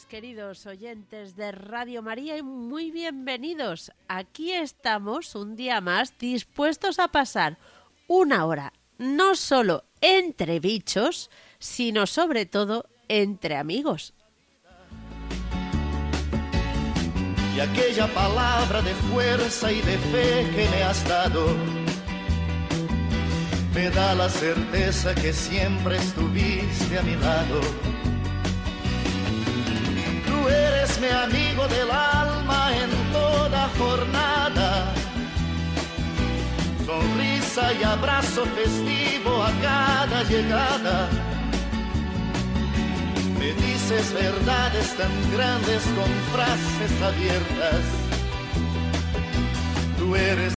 Queridos 0.00 0.64
oyentes 0.64 1.36
de 1.36 1.52
Radio 1.52 2.00
María, 2.00 2.38
y 2.38 2.42
muy 2.42 2.90
bienvenidos. 2.90 3.92
Aquí 4.08 4.50
estamos 4.50 5.34
un 5.34 5.54
día 5.54 5.82
más 5.82 6.16
dispuestos 6.18 6.98
a 6.98 7.08
pasar 7.08 7.58
una 8.06 8.46
hora, 8.46 8.72
no 8.96 9.34
solo 9.34 9.84
entre 10.00 10.60
bichos, 10.60 11.30
sino 11.58 12.06
sobre 12.06 12.46
todo 12.46 12.86
entre 13.08 13.56
amigos. 13.56 14.14
y 17.54 17.60
aquella 17.60 18.06
palabra 18.14 18.80
de 18.80 18.94
fuerza 19.12 19.70
y 19.70 19.82
de 19.82 19.98
fe 19.98 20.50
que 20.54 20.68
me 20.70 20.82
has 20.84 21.06
dado 21.06 21.54
me 23.74 23.90
da 23.90 24.14
la 24.14 24.30
certeza 24.30 25.14
que 25.14 25.34
siempre 25.34 25.98
estuviste 25.98 26.98
a 26.98 27.02
mi 27.02 27.14
lado. 27.16 27.91
Mi 31.02 31.08
amigo 31.08 31.66
del 31.66 31.90
alma 31.90 32.70
en 32.76 32.90
toda 33.12 33.68
jornada. 33.76 34.94
Sonrisa 36.86 37.72
y 37.72 37.82
abrazo 37.82 38.44
festivo 38.54 39.42
a 39.42 39.50
cada 39.60 40.22
llegada. 40.24 41.08
Me 43.38 43.52
dices 43.64 44.12
verdades 44.14 44.96
tan 44.96 45.14
grandes 45.34 45.82
con 45.96 46.10
frases 46.32 46.92
abiertas. 47.02 47.82
Tú 49.98 50.14
eres 50.14 50.54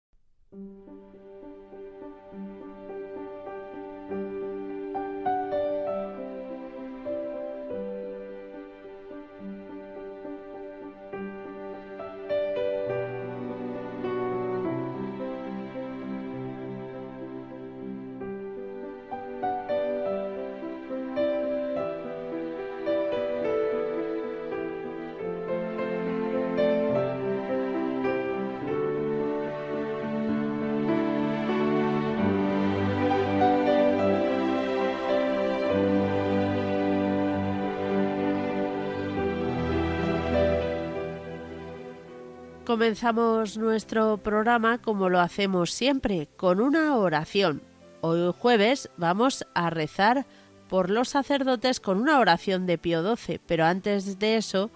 Comenzamos 42.76 43.58
nuestro 43.58 44.18
programa 44.18 44.82
como 44.82 45.08
lo 45.08 45.22
hacemos 45.22 45.72
siempre, 45.72 46.28
con 46.36 46.60
una 46.60 46.98
oración. 46.98 47.62
Hoy 48.02 48.34
jueves 48.38 48.90
vamos 48.98 49.48
a 49.54 49.70
rezar 49.70 50.26
por 50.68 50.90
los 50.90 51.08
sacerdotes 51.08 51.80
con 51.80 52.02
una 52.02 52.20
oración 52.20 52.66
de 52.66 52.78
Pío 52.78 53.16
XII, 53.16 53.40
pero 53.46 53.64
antes 53.64 54.20
de 54.20 54.36
eso 54.36 54.72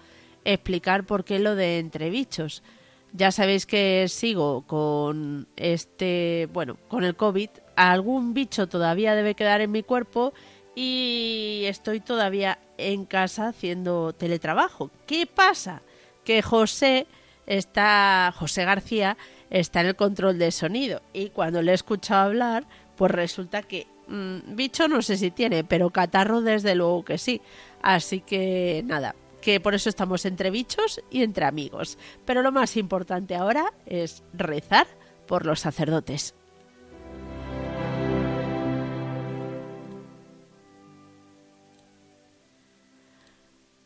explicar 0.46 1.04
por 1.04 1.24
qué 1.24 1.40
lo 1.40 1.56
de 1.56 1.78
entre 1.78 2.08
bichos. 2.08 2.62
Ya 3.12 3.30
sabéis 3.32 3.66
que 3.66 4.06
sigo 4.08 4.62
con 4.66 5.46
este, 5.56 6.48
bueno, 6.54 6.78
con 6.88 7.04
el 7.04 7.16
COVID. 7.16 7.50
Algún 7.76 8.32
bicho 8.32 8.66
todavía 8.66 9.14
debe 9.14 9.34
quedar 9.34 9.60
en 9.60 9.72
mi 9.72 9.82
cuerpo 9.82 10.32
y 10.74 11.64
estoy 11.66 12.00
todavía 12.00 12.60
en 12.78 13.04
casa 13.04 13.48
haciendo 13.48 14.14
teletrabajo. 14.14 14.90
¿Qué 15.06 15.26
pasa? 15.26 15.82
Que 16.24 16.40
José 16.40 17.06
está 17.50 18.32
José 18.36 18.64
García 18.64 19.16
está 19.50 19.80
en 19.80 19.88
el 19.88 19.96
control 19.96 20.38
de 20.38 20.52
sonido 20.52 21.02
y 21.12 21.30
cuando 21.30 21.62
le 21.62 21.72
he 21.72 21.74
escuchado 21.74 22.26
hablar, 22.26 22.64
pues 22.96 23.10
resulta 23.10 23.62
que 23.62 23.88
mmm, 24.06 24.54
bicho 24.54 24.86
no 24.86 25.02
sé 25.02 25.16
si 25.16 25.32
tiene, 25.32 25.64
pero 25.64 25.90
catarro 25.90 26.42
desde 26.42 26.76
luego 26.76 27.04
que 27.04 27.18
sí. 27.18 27.42
Así 27.82 28.20
que 28.20 28.82
nada, 28.86 29.16
que 29.42 29.58
por 29.58 29.74
eso 29.74 29.88
estamos 29.88 30.24
entre 30.26 30.50
bichos 30.50 31.02
y 31.10 31.24
entre 31.24 31.44
amigos. 31.44 31.98
Pero 32.24 32.42
lo 32.42 32.52
más 32.52 32.76
importante 32.76 33.34
ahora 33.34 33.72
es 33.84 34.22
rezar 34.32 34.86
por 35.26 35.44
los 35.44 35.58
sacerdotes. 35.58 36.36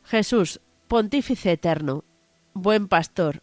Jesús, 0.05 0.61
pontífice 0.87 1.53
eterno, 1.53 2.05
buen 2.53 2.89
pastor, 2.89 3.43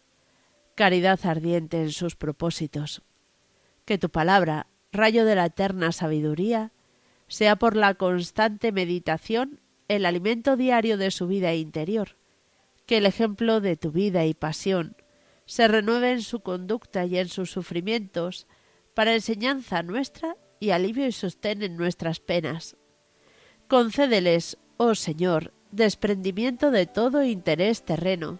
caridad 0.75 1.19
ardiente 1.23 1.81
en 1.81 1.91
sus 1.91 2.15
propósitos. 2.15 3.01
Que 3.85 3.97
tu 3.97 4.09
palabra, 4.09 4.67
rayo 4.91 5.25
de 5.25 5.35
la 5.35 5.45
eterna 5.45 5.91
sabiduría, 5.91 6.71
sea 7.27 7.55
por 7.55 7.75
la 7.75 7.93
constante 7.95 8.71
meditación 8.71 9.61
el 9.87 10.05
alimento 10.05 10.57
diario 10.57 10.97
de 10.97 11.11
su 11.11 11.27
vida 11.27 11.53
interior, 11.53 12.17
que 12.85 12.97
el 12.97 13.05
ejemplo 13.05 13.61
de 13.61 13.77
tu 13.77 13.91
vida 13.91 14.25
y 14.25 14.33
pasión 14.33 14.95
se 15.45 15.67
renueve 15.67 16.11
en 16.11 16.21
su 16.21 16.41
conducta 16.41 17.05
y 17.05 17.17
en 17.17 17.27
sus 17.27 17.51
sufrimientos, 17.51 18.47
para 18.93 19.13
enseñanza 19.13 19.83
nuestra 19.83 20.37
y 20.59 20.69
alivio 20.69 21.07
y 21.07 21.11
sostén 21.11 21.63
en 21.63 21.75
nuestras 21.75 22.19
penas. 22.19 22.77
Concédeles, 23.67 24.57
oh 24.77 24.95
Señor, 24.95 25.53
desprendimiento 25.71 26.71
de 26.71 26.85
todo 26.85 27.23
interés 27.23 27.83
terreno, 27.83 28.39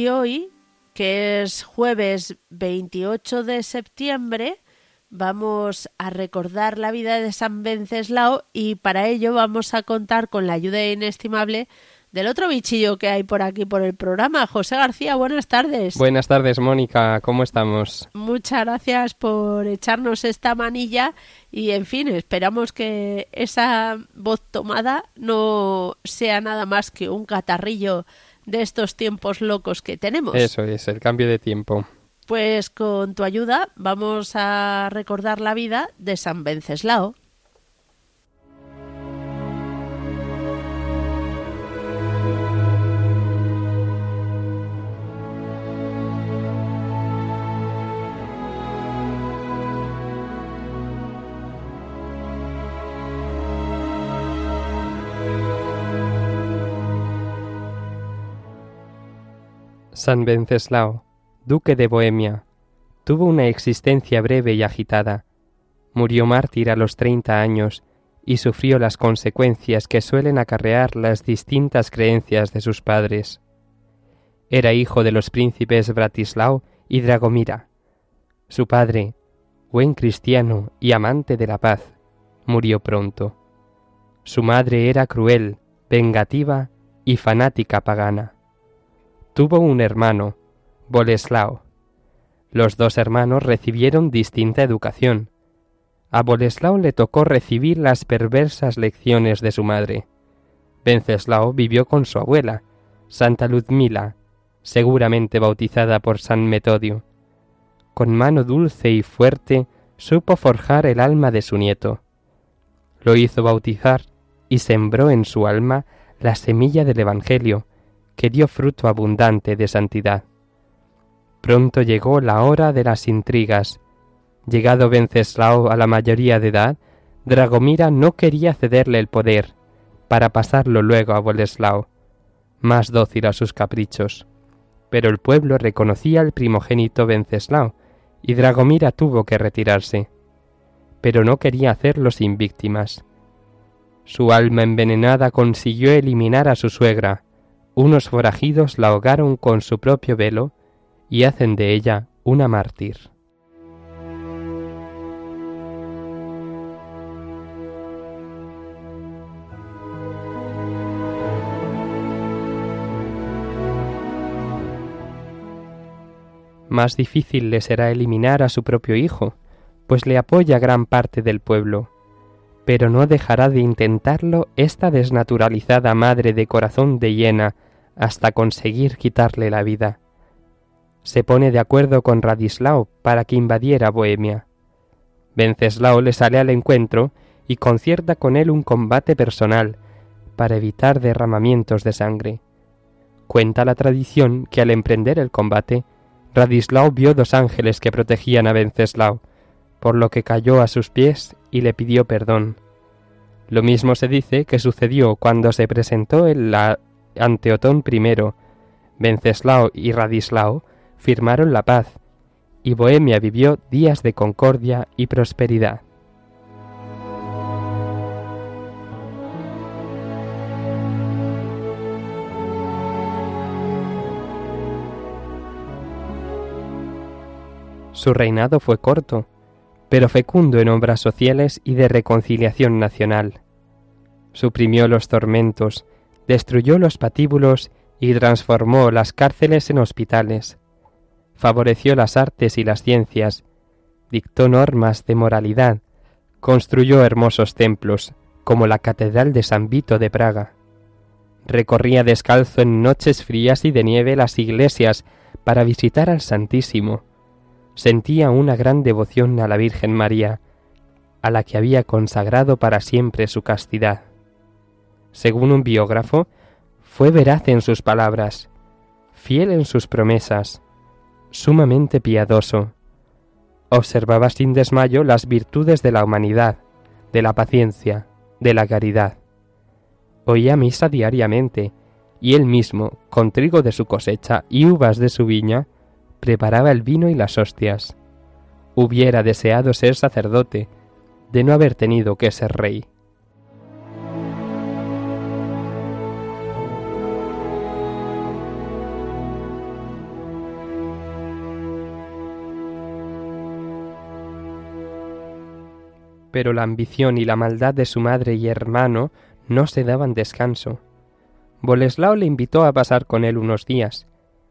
Y 0.00 0.08
hoy, 0.08 0.48
que 0.94 1.42
es 1.42 1.62
jueves 1.62 2.38
28 2.48 3.44
de 3.44 3.62
septiembre, 3.62 4.62
vamos 5.10 5.90
a 5.98 6.08
recordar 6.08 6.78
la 6.78 6.90
vida 6.90 7.20
de 7.20 7.32
San 7.32 7.62
Venceslao 7.62 8.44
y 8.54 8.76
para 8.76 9.08
ello 9.08 9.34
vamos 9.34 9.74
a 9.74 9.82
contar 9.82 10.30
con 10.30 10.46
la 10.46 10.54
ayuda 10.54 10.82
inestimable 10.86 11.68
del 12.12 12.28
otro 12.28 12.48
bichillo 12.48 12.96
que 12.96 13.08
hay 13.08 13.24
por 13.24 13.42
aquí 13.42 13.66
por 13.66 13.82
el 13.82 13.94
programa. 13.94 14.46
José 14.46 14.76
García, 14.76 15.16
buenas 15.16 15.48
tardes. 15.48 15.98
Buenas 15.98 16.26
tardes, 16.26 16.58
Mónica, 16.58 17.20
¿cómo 17.20 17.42
estamos? 17.42 18.08
Muchas 18.14 18.64
gracias 18.64 19.12
por 19.12 19.66
echarnos 19.66 20.24
esta 20.24 20.54
manilla 20.54 21.12
y, 21.50 21.72
en 21.72 21.84
fin, 21.84 22.08
esperamos 22.08 22.72
que 22.72 23.28
esa 23.32 23.98
voz 24.14 24.40
tomada 24.50 25.04
no 25.14 25.96
sea 26.04 26.40
nada 26.40 26.64
más 26.64 26.90
que 26.90 27.10
un 27.10 27.26
catarrillo 27.26 28.06
de 28.50 28.62
estos 28.62 28.96
tiempos 28.96 29.40
locos 29.40 29.82
que 29.82 29.96
tenemos. 29.96 30.34
Eso 30.34 30.62
es, 30.64 30.88
el 30.88 31.00
cambio 31.00 31.28
de 31.28 31.38
tiempo. 31.38 31.86
Pues 32.26 32.70
con 32.70 33.14
tu 33.14 33.24
ayuda 33.24 33.70
vamos 33.76 34.32
a 34.34 34.88
recordar 34.90 35.40
la 35.40 35.54
vida 35.54 35.88
de 35.98 36.16
San 36.16 36.44
Venceslao. 36.44 37.14
San 60.00 60.24
Venceslao, 60.24 61.04
duque 61.44 61.76
de 61.76 61.86
Bohemia, 61.86 62.44
tuvo 63.04 63.26
una 63.26 63.48
existencia 63.48 64.22
breve 64.22 64.54
y 64.54 64.62
agitada. 64.62 65.26
Murió 65.92 66.24
mártir 66.24 66.70
a 66.70 66.74
los 66.74 66.96
treinta 66.96 67.42
años 67.42 67.84
y 68.24 68.38
sufrió 68.38 68.78
las 68.78 68.96
consecuencias 68.96 69.88
que 69.88 70.00
suelen 70.00 70.38
acarrear 70.38 70.96
las 70.96 71.22
distintas 71.22 71.90
creencias 71.90 72.54
de 72.54 72.62
sus 72.62 72.80
padres. 72.80 73.42
Era 74.48 74.72
hijo 74.72 75.04
de 75.04 75.12
los 75.12 75.28
príncipes 75.28 75.92
Bratislao 75.92 76.62
y 76.88 77.02
Dragomira. 77.02 77.68
Su 78.48 78.66
padre, 78.66 79.14
buen 79.70 79.92
cristiano 79.92 80.72
y 80.80 80.92
amante 80.92 81.36
de 81.36 81.46
la 81.46 81.58
paz, 81.58 81.92
murió 82.46 82.80
pronto. 82.80 83.36
Su 84.24 84.42
madre 84.42 84.88
era 84.88 85.06
cruel, 85.06 85.58
vengativa 85.90 86.70
y 87.04 87.18
fanática 87.18 87.82
pagana. 87.82 88.39
Tuvo 89.40 89.58
un 89.58 89.80
hermano, 89.80 90.36
Boleslao. 90.90 91.62
Los 92.50 92.76
dos 92.76 92.98
hermanos 92.98 93.42
recibieron 93.42 94.10
distinta 94.10 94.62
educación. 94.62 95.30
A 96.10 96.22
Boleslao 96.22 96.76
le 96.76 96.92
tocó 96.92 97.24
recibir 97.24 97.78
las 97.78 98.04
perversas 98.04 98.76
lecciones 98.76 99.40
de 99.40 99.50
su 99.50 99.64
madre. 99.64 100.06
Venceslao 100.84 101.54
vivió 101.54 101.86
con 101.86 102.04
su 102.04 102.18
abuela, 102.18 102.64
Santa 103.08 103.48
Ludmila, 103.48 104.14
seguramente 104.60 105.38
bautizada 105.38 106.00
por 106.00 106.18
San 106.18 106.44
Metodio. 106.46 107.02
Con 107.94 108.14
mano 108.14 108.44
dulce 108.44 108.90
y 108.90 109.02
fuerte 109.02 109.66
supo 109.96 110.36
forjar 110.36 110.84
el 110.84 111.00
alma 111.00 111.30
de 111.30 111.40
su 111.40 111.56
nieto. 111.56 112.02
Lo 113.00 113.16
hizo 113.16 113.42
bautizar 113.42 114.02
y 114.50 114.58
sembró 114.58 115.08
en 115.08 115.24
su 115.24 115.46
alma 115.46 115.86
la 116.20 116.34
semilla 116.34 116.84
del 116.84 117.00
Evangelio, 117.00 117.64
que 118.20 118.28
dio 118.28 118.48
fruto 118.48 118.86
abundante 118.86 119.56
de 119.56 119.66
santidad. 119.66 120.24
Pronto 121.40 121.80
llegó 121.80 122.20
la 122.20 122.42
hora 122.42 122.70
de 122.74 122.84
las 122.84 123.08
intrigas. 123.08 123.80
Llegado 124.46 124.90
Venceslao 124.90 125.70
a 125.70 125.76
la 125.78 125.86
mayoría 125.86 126.38
de 126.38 126.48
edad, 126.48 126.76
Dragomira 127.24 127.90
no 127.90 128.12
quería 128.12 128.52
cederle 128.52 128.98
el 128.98 129.06
poder, 129.06 129.54
para 130.06 130.28
pasarlo 130.28 130.82
luego 130.82 131.14
a 131.14 131.20
Boleslao, 131.20 131.88
más 132.60 132.92
dócil 132.92 133.24
a 133.24 133.32
sus 133.32 133.54
caprichos. 133.54 134.26
Pero 134.90 135.08
el 135.08 135.16
pueblo 135.16 135.56
reconocía 135.56 136.20
al 136.20 136.32
primogénito 136.32 137.06
Venceslao, 137.06 137.74
y 138.20 138.34
Dragomira 138.34 138.92
tuvo 138.92 139.24
que 139.24 139.38
retirarse. 139.38 140.10
Pero 141.00 141.24
no 141.24 141.38
quería 141.38 141.70
hacerlo 141.70 142.10
sin 142.10 142.36
víctimas. 142.36 143.02
Su 144.04 144.30
alma 144.30 144.62
envenenada 144.62 145.30
consiguió 145.30 145.90
eliminar 145.92 146.48
a 146.48 146.54
su 146.54 146.68
suegra, 146.68 147.24
unos 147.80 148.08
forajidos 148.10 148.78
la 148.78 148.88
ahogaron 148.88 149.36
con 149.36 149.62
su 149.62 149.78
propio 149.78 150.16
velo 150.16 150.52
y 151.08 151.24
hacen 151.24 151.56
de 151.56 151.72
ella 151.72 152.08
una 152.24 152.46
mártir. 152.46 152.96
Más 166.68 166.96
difícil 166.96 167.50
le 167.50 167.60
será 167.60 167.90
eliminar 167.90 168.42
a 168.42 168.48
su 168.48 168.62
propio 168.62 168.94
hijo, 168.94 169.34
pues 169.86 170.06
le 170.06 170.18
apoya 170.18 170.58
gran 170.58 170.86
parte 170.86 171.22
del 171.22 171.40
pueblo 171.40 171.88
pero 172.70 172.88
no 172.88 173.08
dejará 173.08 173.48
de 173.48 173.58
intentarlo 173.58 174.46
esta 174.54 174.92
desnaturalizada 174.92 175.92
madre 175.96 176.32
de 176.32 176.46
corazón 176.46 177.00
de 177.00 177.14
hiena 177.14 177.56
hasta 177.96 178.32
conseguir 178.32 178.96
quitarle 178.96 179.50
la 179.50 179.62
vida. 179.62 180.00
Se 181.02 181.24
pone 181.24 181.50
de 181.50 181.58
acuerdo 181.58 182.02
con 182.02 182.22
Radislao 182.22 182.88
para 183.02 183.24
que 183.24 183.36
invadiera 183.36 183.90
Bohemia. 183.90 184.46
Venceslao 185.34 186.00
le 186.00 186.12
sale 186.12 186.38
al 186.38 186.50
encuentro 186.50 187.12
y 187.46 187.56
concierta 187.56 188.16
con 188.16 188.36
él 188.36 188.50
un 188.50 188.62
combate 188.62 189.16
personal 189.16 189.76
para 190.36 190.56
evitar 190.56 191.00
derramamientos 191.00 191.84
de 191.84 191.92
sangre. 191.92 192.40
Cuenta 193.26 193.64
la 193.64 193.74
tradición 193.74 194.46
que 194.50 194.60
al 194.60 194.70
emprender 194.70 195.18
el 195.18 195.30
combate, 195.30 195.84
Radislao 196.34 196.90
vio 196.90 197.14
dos 197.14 197.34
ángeles 197.34 197.80
que 197.80 197.92
protegían 197.92 198.46
a 198.46 198.52
Venceslao, 198.52 199.20
por 199.80 199.94
lo 199.94 200.10
que 200.10 200.22
cayó 200.22 200.60
a 200.60 200.68
sus 200.68 200.90
pies 200.90 201.36
y 201.50 201.62
le 201.62 201.74
pidió 201.74 202.04
perdón. 202.04 202.56
Lo 203.48 203.62
mismo 203.62 203.94
se 203.94 204.06
dice 204.06 204.44
que 204.44 204.58
sucedió 204.58 205.16
cuando 205.16 205.52
se 205.52 205.66
presentó 205.66 206.26
el 206.26 206.54
ante 207.20 207.52
Otón 207.52 207.84
I. 207.88 208.14
Venceslao 208.98 209.70
y 209.72 209.92
Radislao 209.92 210.64
firmaron 210.96 211.52
la 211.52 211.62
paz, 211.62 211.98
y 212.62 212.74
Bohemia 212.74 213.18
vivió 213.18 213.58
días 213.70 214.02
de 214.02 214.12
concordia 214.12 214.88
y 214.96 215.06
prosperidad. 215.06 215.80
Su 227.92 228.14
reinado 228.14 228.60
fue 228.60 228.78
corto, 228.78 229.26
pero 229.90 230.08
fecundo 230.08 230.58
en 230.58 230.68
obras 230.68 231.00
sociales 231.00 231.60
y 231.64 231.74
de 231.74 231.88
reconciliación 231.88 232.78
nacional. 232.78 233.40
Suprimió 234.32 234.88
los 234.88 235.08
tormentos, 235.08 235.84
destruyó 236.30 236.78
los 236.78 236.96
patíbulos 236.96 237.72
y 237.98 238.14
transformó 238.14 238.92
las 238.92 239.12
cárceles 239.12 239.68
en 239.68 239.78
hospitales. 239.78 240.58
Favoreció 241.34 241.96
las 241.96 242.16
artes 242.16 242.56
y 242.56 242.62
las 242.62 242.84
ciencias, 242.84 243.42
dictó 244.12 244.48
normas 244.48 245.04
de 245.06 245.16
moralidad, 245.16 245.78
construyó 246.38 247.04
hermosos 247.04 247.56
templos, 247.56 248.14
como 248.44 248.68
la 248.68 248.78
Catedral 248.78 249.32
de 249.32 249.42
San 249.42 249.68
Vito 249.68 249.98
de 249.98 250.08
Praga. 250.08 250.52
Recorría 251.48 252.04
descalzo 252.04 252.62
en 252.62 252.80
noches 252.80 253.24
frías 253.24 253.64
y 253.64 253.72
de 253.72 253.82
nieve 253.82 254.14
las 254.14 254.38
iglesias 254.38 255.04
para 255.42 255.64
visitar 255.64 256.10
al 256.10 256.20
Santísimo, 256.20 257.02
sentía 257.74 258.30
una 258.30 258.54
gran 258.54 258.84
devoción 258.84 259.40
a 259.40 259.48
la 259.48 259.56
Virgen 259.56 259.92
María, 259.92 260.40
a 261.22 261.30
la 261.32 261.42
que 261.42 261.58
había 261.58 261.82
consagrado 261.82 262.56
para 262.56 262.80
siempre 262.80 263.26
su 263.26 263.42
castidad. 263.42 264.09
Según 265.12 265.52
un 265.52 265.62
biógrafo, 265.62 266.28
fue 266.80 267.10
veraz 267.10 267.48
en 267.48 267.60
sus 267.60 267.82
palabras, 267.82 268.50
fiel 269.12 269.50
en 269.52 269.64
sus 269.64 269.86
promesas, 269.86 270.62
sumamente 271.30 272.00
piadoso. 272.00 272.72
Observaba 273.68 274.30
sin 274.30 274.52
desmayo 274.52 275.04
las 275.04 275.26
virtudes 275.26 275.82
de 275.82 275.92
la 275.92 276.04
humanidad, 276.04 276.58
de 277.12 277.22
la 277.22 277.32
paciencia, 277.34 278.06
de 278.40 278.54
la 278.54 278.66
caridad. 278.66 279.18
Oía 280.24 280.56
misa 280.56 280.88
diariamente, 280.88 281.72
y 282.20 282.34
él 282.34 282.44
mismo, 282.44 282.98
con 283.08 283.30
trigo 283.30 283.62
de 283.62 283.72
su 283.72 283.86
cosecha 283.86 284.44
y 284.48 284.66
uvas 284.66 284.98
de 284.98 285.08
su 285.08 285.26
viña, 285.26 285.66
preparaba 286.20 286.70
el 286.70 286.82
vino 286.82 287.08
y 287.08 287.14
las 287.14 287.38
hostias. 287.38 287.96
Hubiera 288.74 289.22
deseado 289.22 289.72
ser 289.72 289.94
sacerdote, 289.94 290.68
de 291.32 291.44
no 291.44 291.52
haber 291.52 291.74
tenido 291.74 292.16
que 292.16 292.30
ser 292.30 292.52
rey. 292.52 292.84
Pero 306.30 306.52
la 306.52 306.62
ambición 306.62 307.18
y 307.18 307.24
la 307.24 307.36
maldad 307.36 307.74
de 307.74 307.86
su 307.86 308.00
madre 308.00 308.34
y 308.34 308.48
hermano 308.48 309.10
no 309.48 309.66
se 309.66 309.84
daban 309.84 310.14
descanso. 310.14 310.80
Boleslao 311.62 312.16
le 312.16 312.26
invitó 312.26 312.64
a 312.64 312.72
pasar 312.72 313.06
con 313.06 313.24
él 313.24 313.36
unos 313.36 313.66
días. 313.66 314.06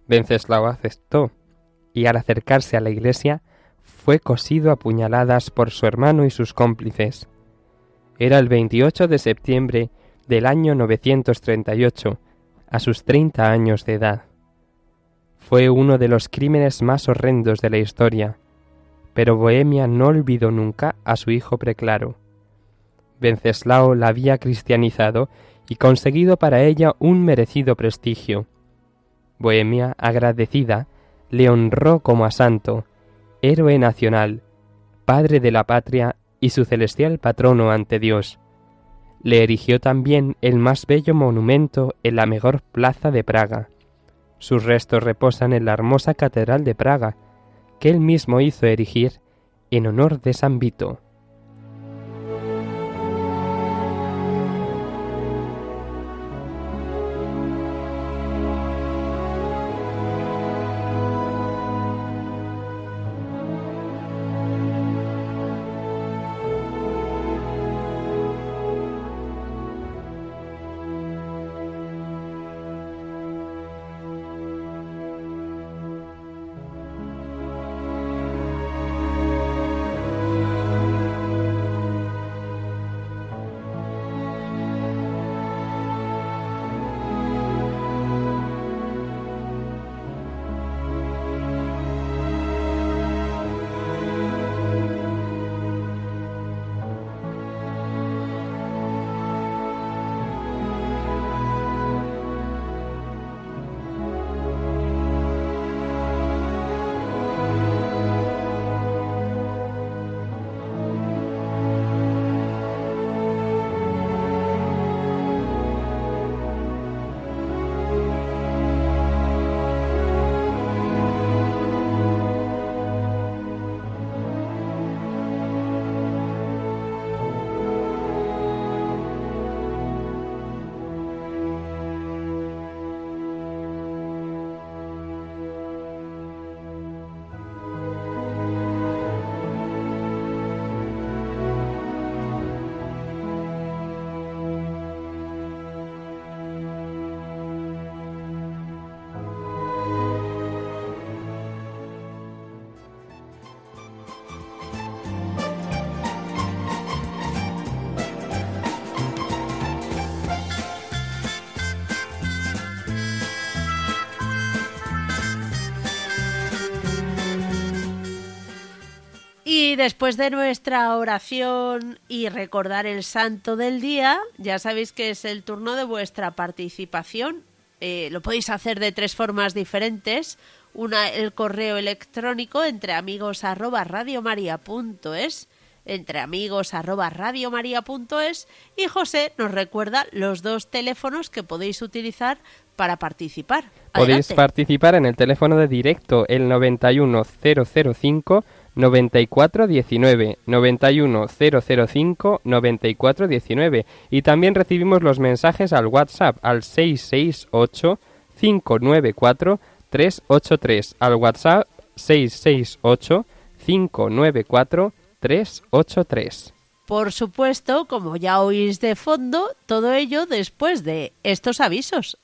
Venceslao 0.07 0.67
aceptó, 0.67 1.31
y 1.93 2.05
al 2.05 2.17
acercarse 2.17 2.77
a 2.77 2.81
la 2.81 2.89
iglesia 2.89 3.41
fue 3.81 4.19
cosido 4.19 4.71
a 4.71 4.75
puñaladas 4.75 5.51
por 5.51 5.71
su 5.71 5.86
hermano 5.86 6.25
y 6.25 6.29
sus 6.29 6.53
cómplices. 6.53 7.27
Era 8.17 8.39
el 8.39 8.50
28 8.50 9.07
de 9.07 9.17
septiembre 9.17 9.89
del 10.27 10.45
año 10.45 10.75
938, 10.75 12.19
a 12.69 12.79
sus 12.79 13.03
treinta 13.03 13.51
años 13.51 13.86
de 13.86 13.93
edad. 13.93 14.24
Fue 15.38 15.69
uno 15.69 15.98
de 15.98 16.07
los 16.07 16.29
crímenes 16.29 16.81
más 16.81 17.07
horrendos 17.09 17.59
de 17.62 17.69
la 17.69 17.77
historia, 17.77 18.38
pero 19.19 19.35
Bohemia 19.35 19.85
no 19.85 20.07
olvidó 20.07 20.49
nunca 20.49 20.95
a 21.03 21.17
su 21.17 21.29
hijo 21.31 21.57
preclaro. 21.57 22.15
Venceslao 23.19 23.93
la 23.93 24.07
había 24.07 24.38
cristianizado 24.38 25.27
y 25.67 25.75
conseguido 25.75 26.38
para 26.38 26.63
ella 26.63 26.95
un 26.99 27.25
merecido 27.25 27.75
prestigio. 27.75 28.45
Bohemia, 29.38 29.93
agradecida, 29.97 30.88
le 31.29 31.49
honró 31.49 31.99
como 31.99 32.23
a 32.23 32.31
santo, 32.31 32.85
héroe 33.41 33.77
nacional, 33.77 34.41
padre 35.03 35.41
de 35.41 35.51
la 35.51 35.65
patria 35.65 36.15
y 36.39 36.51
su 36.51 36.63
celestial 36.63 37.19
patrono 37.19 37.71
ante 37.71 37.99
Dios. 37.99 38.39
Le 39.21 39.43
erigió 39.43 39.81
también 39.81 40.38
el 40.39 40.59
más 40.59 40.85
bello 40.85 41.13
monumento 41.13 41.93
en 42.03 42.15
la 42.15 42.25
mejor 42.25 42.61
plaza 42.61 43.11
de 43.11 43.25
Praga. 43.25 43.67
Sus 44.38 44.63
restos 44.63 45.03
reposan 45.03 45.51
en 45.51 45.65
la 45.65 45.73
hermosa 45.73 46.13
catedral 46.13 46.63
de 46.63 46.73
Praga, 46.73 47.17
que 47.79 47.89
él 47.89 48.00
mismo 48.00 48.41
hizo 48.41 48.65
erigir 48.65 49.21
en 49.71 49.88
honor 49.88 50.21
de 50.21 50.33
San 50.33 50.59
Vito. 50.59 51.00
Después 169.79 170.17
de 170.17 170.29
nuestra 170.29 170.93
oración 170.98 172.00
y 172.09 172.27
recordar 172.27 172.86
el 172.86 173.01
santo 173.01 173.55
del 173.55 173.79
día, 173.79 174.19
ya 174.38 174.59
sabéis 174.59 174.91
que 174.91 175.09
es 175.09 175.24
el 175.24 175.41
turno 175.43 175.75
de 175.75 175.86
vuestra 175.86 176.31
participación. 176.31 177.43
Eh, 177.79 178.09
lo 178.12 178.21
podéis 178.21 178.50
hacer 178.50 178.77
de 178.81 178.91
tres 178.91 179.15
formas 179.15 179.53
diferentes. 179.53 180.38
Una, 180.74 181.07
el 181.09 181.31
correo 181.31 181.77
electrónico 181.77 182.65
entre 182.65 182.91
amigos 182.91 183.45
arroba 183.45 183.86
radiomaria.es 183.86 185.48
entre 185.86 186.19
amigos 186.19 186.74
arroba 186.74 187.09
radiomaria.es 187.09 188.48
y 188.75 188.88
José 188.88 189.31
nos 189.38 189.51
recuerda 189.51 190.05
los 190.12 190.41
dos 190.41 190.69
teléfonos 190.69 191.29
que 191.29 191.41
podéis 191.41 191.81
utilizar 191.81 192.38
para 192.75 192.98
participar. 192.98 193.65
Podéis 193.93 194.31
participar 194.33 194.95
en 194.95 195.05
el 195.05 195.15
teléfono 195.15 195.55
de 195.57 195.67
directo 195.67 196.25
el 196.27 196.48
91005 196.48 198.43
9419 198.79 200.38
91005 200.45 202.41
9419 202.43 203.86
y 204.09 204.21
también 204.21 204.55
recibimos 204.55 205.03
los 205.03 205.19
mensajes 205.19 205.74
al 205.74 205.88
WhatsApp 205.88 206.38
al 206.41 206.63
668 206.63 208.00
594 208.39 209.59
383 209.89 210.95
al 211.00 211.15
WhatsApp 211.15 211.67
668 211.95 213.25
594 213.65 214.93
383. 215.19 216.53
Por 216.88 217.12
supuesto, 217.12 217.86
como 217.86 218.15
ya 218.15 218.41
oís 218.41 218.79
de 218.79 218.95
fondo, 218.95 219.50
todo 219.67 219.93
ello 219.93 220.25
después 220.25 220.83
de 220.83 221.13
estos 221.24 221.59
avisos. 221.59 222.17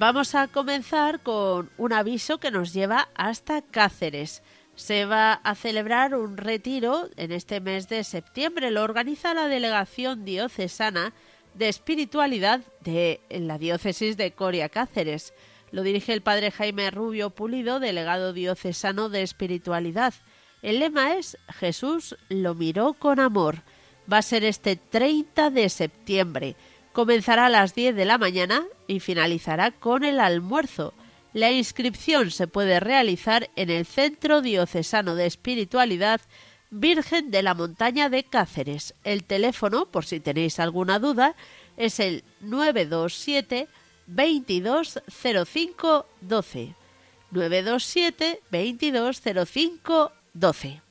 Vamos 0.00 0.34
a 0.34 0.48
comenzar 0.48 1.20
con 1.20 1.68
un 1.76 1.92
aviso 1.92 2.40
que 2.40 2.50
nos 2.50 2.72
lleva 2.72 3.10
hasta 3.14 3.60
Cáceres. 3.60 4.42
Se 4.74 5.04
va 5.04 5.34
a 5.34 5.54
celebrar 5.54 6.14
un 6.14 6.38
retiro 6.38 7.10
en 7.18 7.32
este 7.32 7.60
mes 7.60 7.90
de 7.90 8.02
septiembre. 8.02 8.70
Lo 8.70 8.82
organiza 8.82 9.34
la 9.34 9.46
Delegación 9.46 10.24
Diocesana 10.24 11.12
de 11.52 11.68
Espiritualidad 11.68 12.62
de 12.80 13.20
la 13.28 13.58
Diócesis 13.58 14.16
de 14.16 14.32
Coria 14.32 14.70
Cáceres. 14.70 15.34
Lo 15.70 15.82
dirige 15.82 16.14
el 16.14 16.22
padre 16.22 16.50
Jaime 16.50 16.90
Rubio 16.90 17.28
Pulido, 17.28 17.78
delegado 17.78 18.32
diocesano 18.32 19.10
de 19.10 19.20
Espiritualidad. 19.20 20.14
El 20.62 20.78
lema 20.78 21.16
es 21.16 21.36
Jesús 21.58 22.16
lo 22.30 22.54
miró 22.54 22.94
con 22.94 23.20
amor. 23.20 23.64
Va 24.10 24.16
a 24.16 24.22
ser 24.22 24.44
este 24.44 24.76
30 24.76 25.50
de 25.50 25.68
septiembre. 25.68 26.56
Comenzará 26.92 27.46
a 27.46 27.50
las 27.50 27.74
10 27.74 27.94
de 27.94 28.04
la 28.04 28.18
mañana 28.18 28.66
y 28.86 29.00
finalizará 29.00 29.70
con 29.70 30.04
el 30.04 30.20
almuerzo. 30.20 30.92
La 31.32 31.52
inscripción 31.52 32.32
se 32.32 32.48
puede 32.48 32.80
realizar 32.80 33.48
en 33.54 33.70
el 33.70 33.86
Centro 33.86 34.42
Diocesano 34.42 35.14
de 35.14 35.26
Espiritualidad 35.26 36.20
Virgen 36.70 37.30
de 37.30 37.42
la 37.42 37.54
Montaña 37.54 38.08
de 38.08 38.24
Cáceres. 38.24 38.94
El 39.04 39.24
teléfono, 39.24 39.86
por 39.86 40.04
si 40.04 40.20
tenéis 40.20 40.60
alguna 40.60 40.98
duda, 40.98 41.34
es 41.76 42.00
el 42.00 42.24
927 42.40 43.68
2205 44.06 46.06
12. 46.20 46.74
927 47.30 48.42
2205 48.50 50.12
12. 50.34 50.82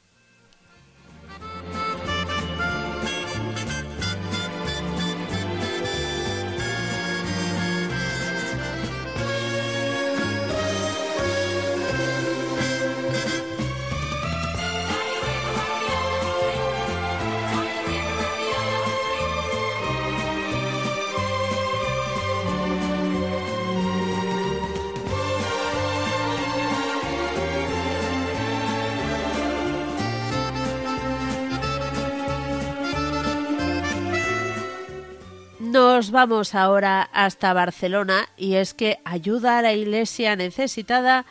Nos 36.00 36.12
vamos 36.12 36.56
ahora 36.56 37.10
hasta 37.12 37.52
Barcelona 37.52 38.30
y 38.38 38.54
es 38.56 38.74
que 38.74 39.00
Ayuda 39.04 39.58
a 39.58 39.62
la 39.62 39.74
Iglesia 39.74 40.38
Necesitada 40.38 41.26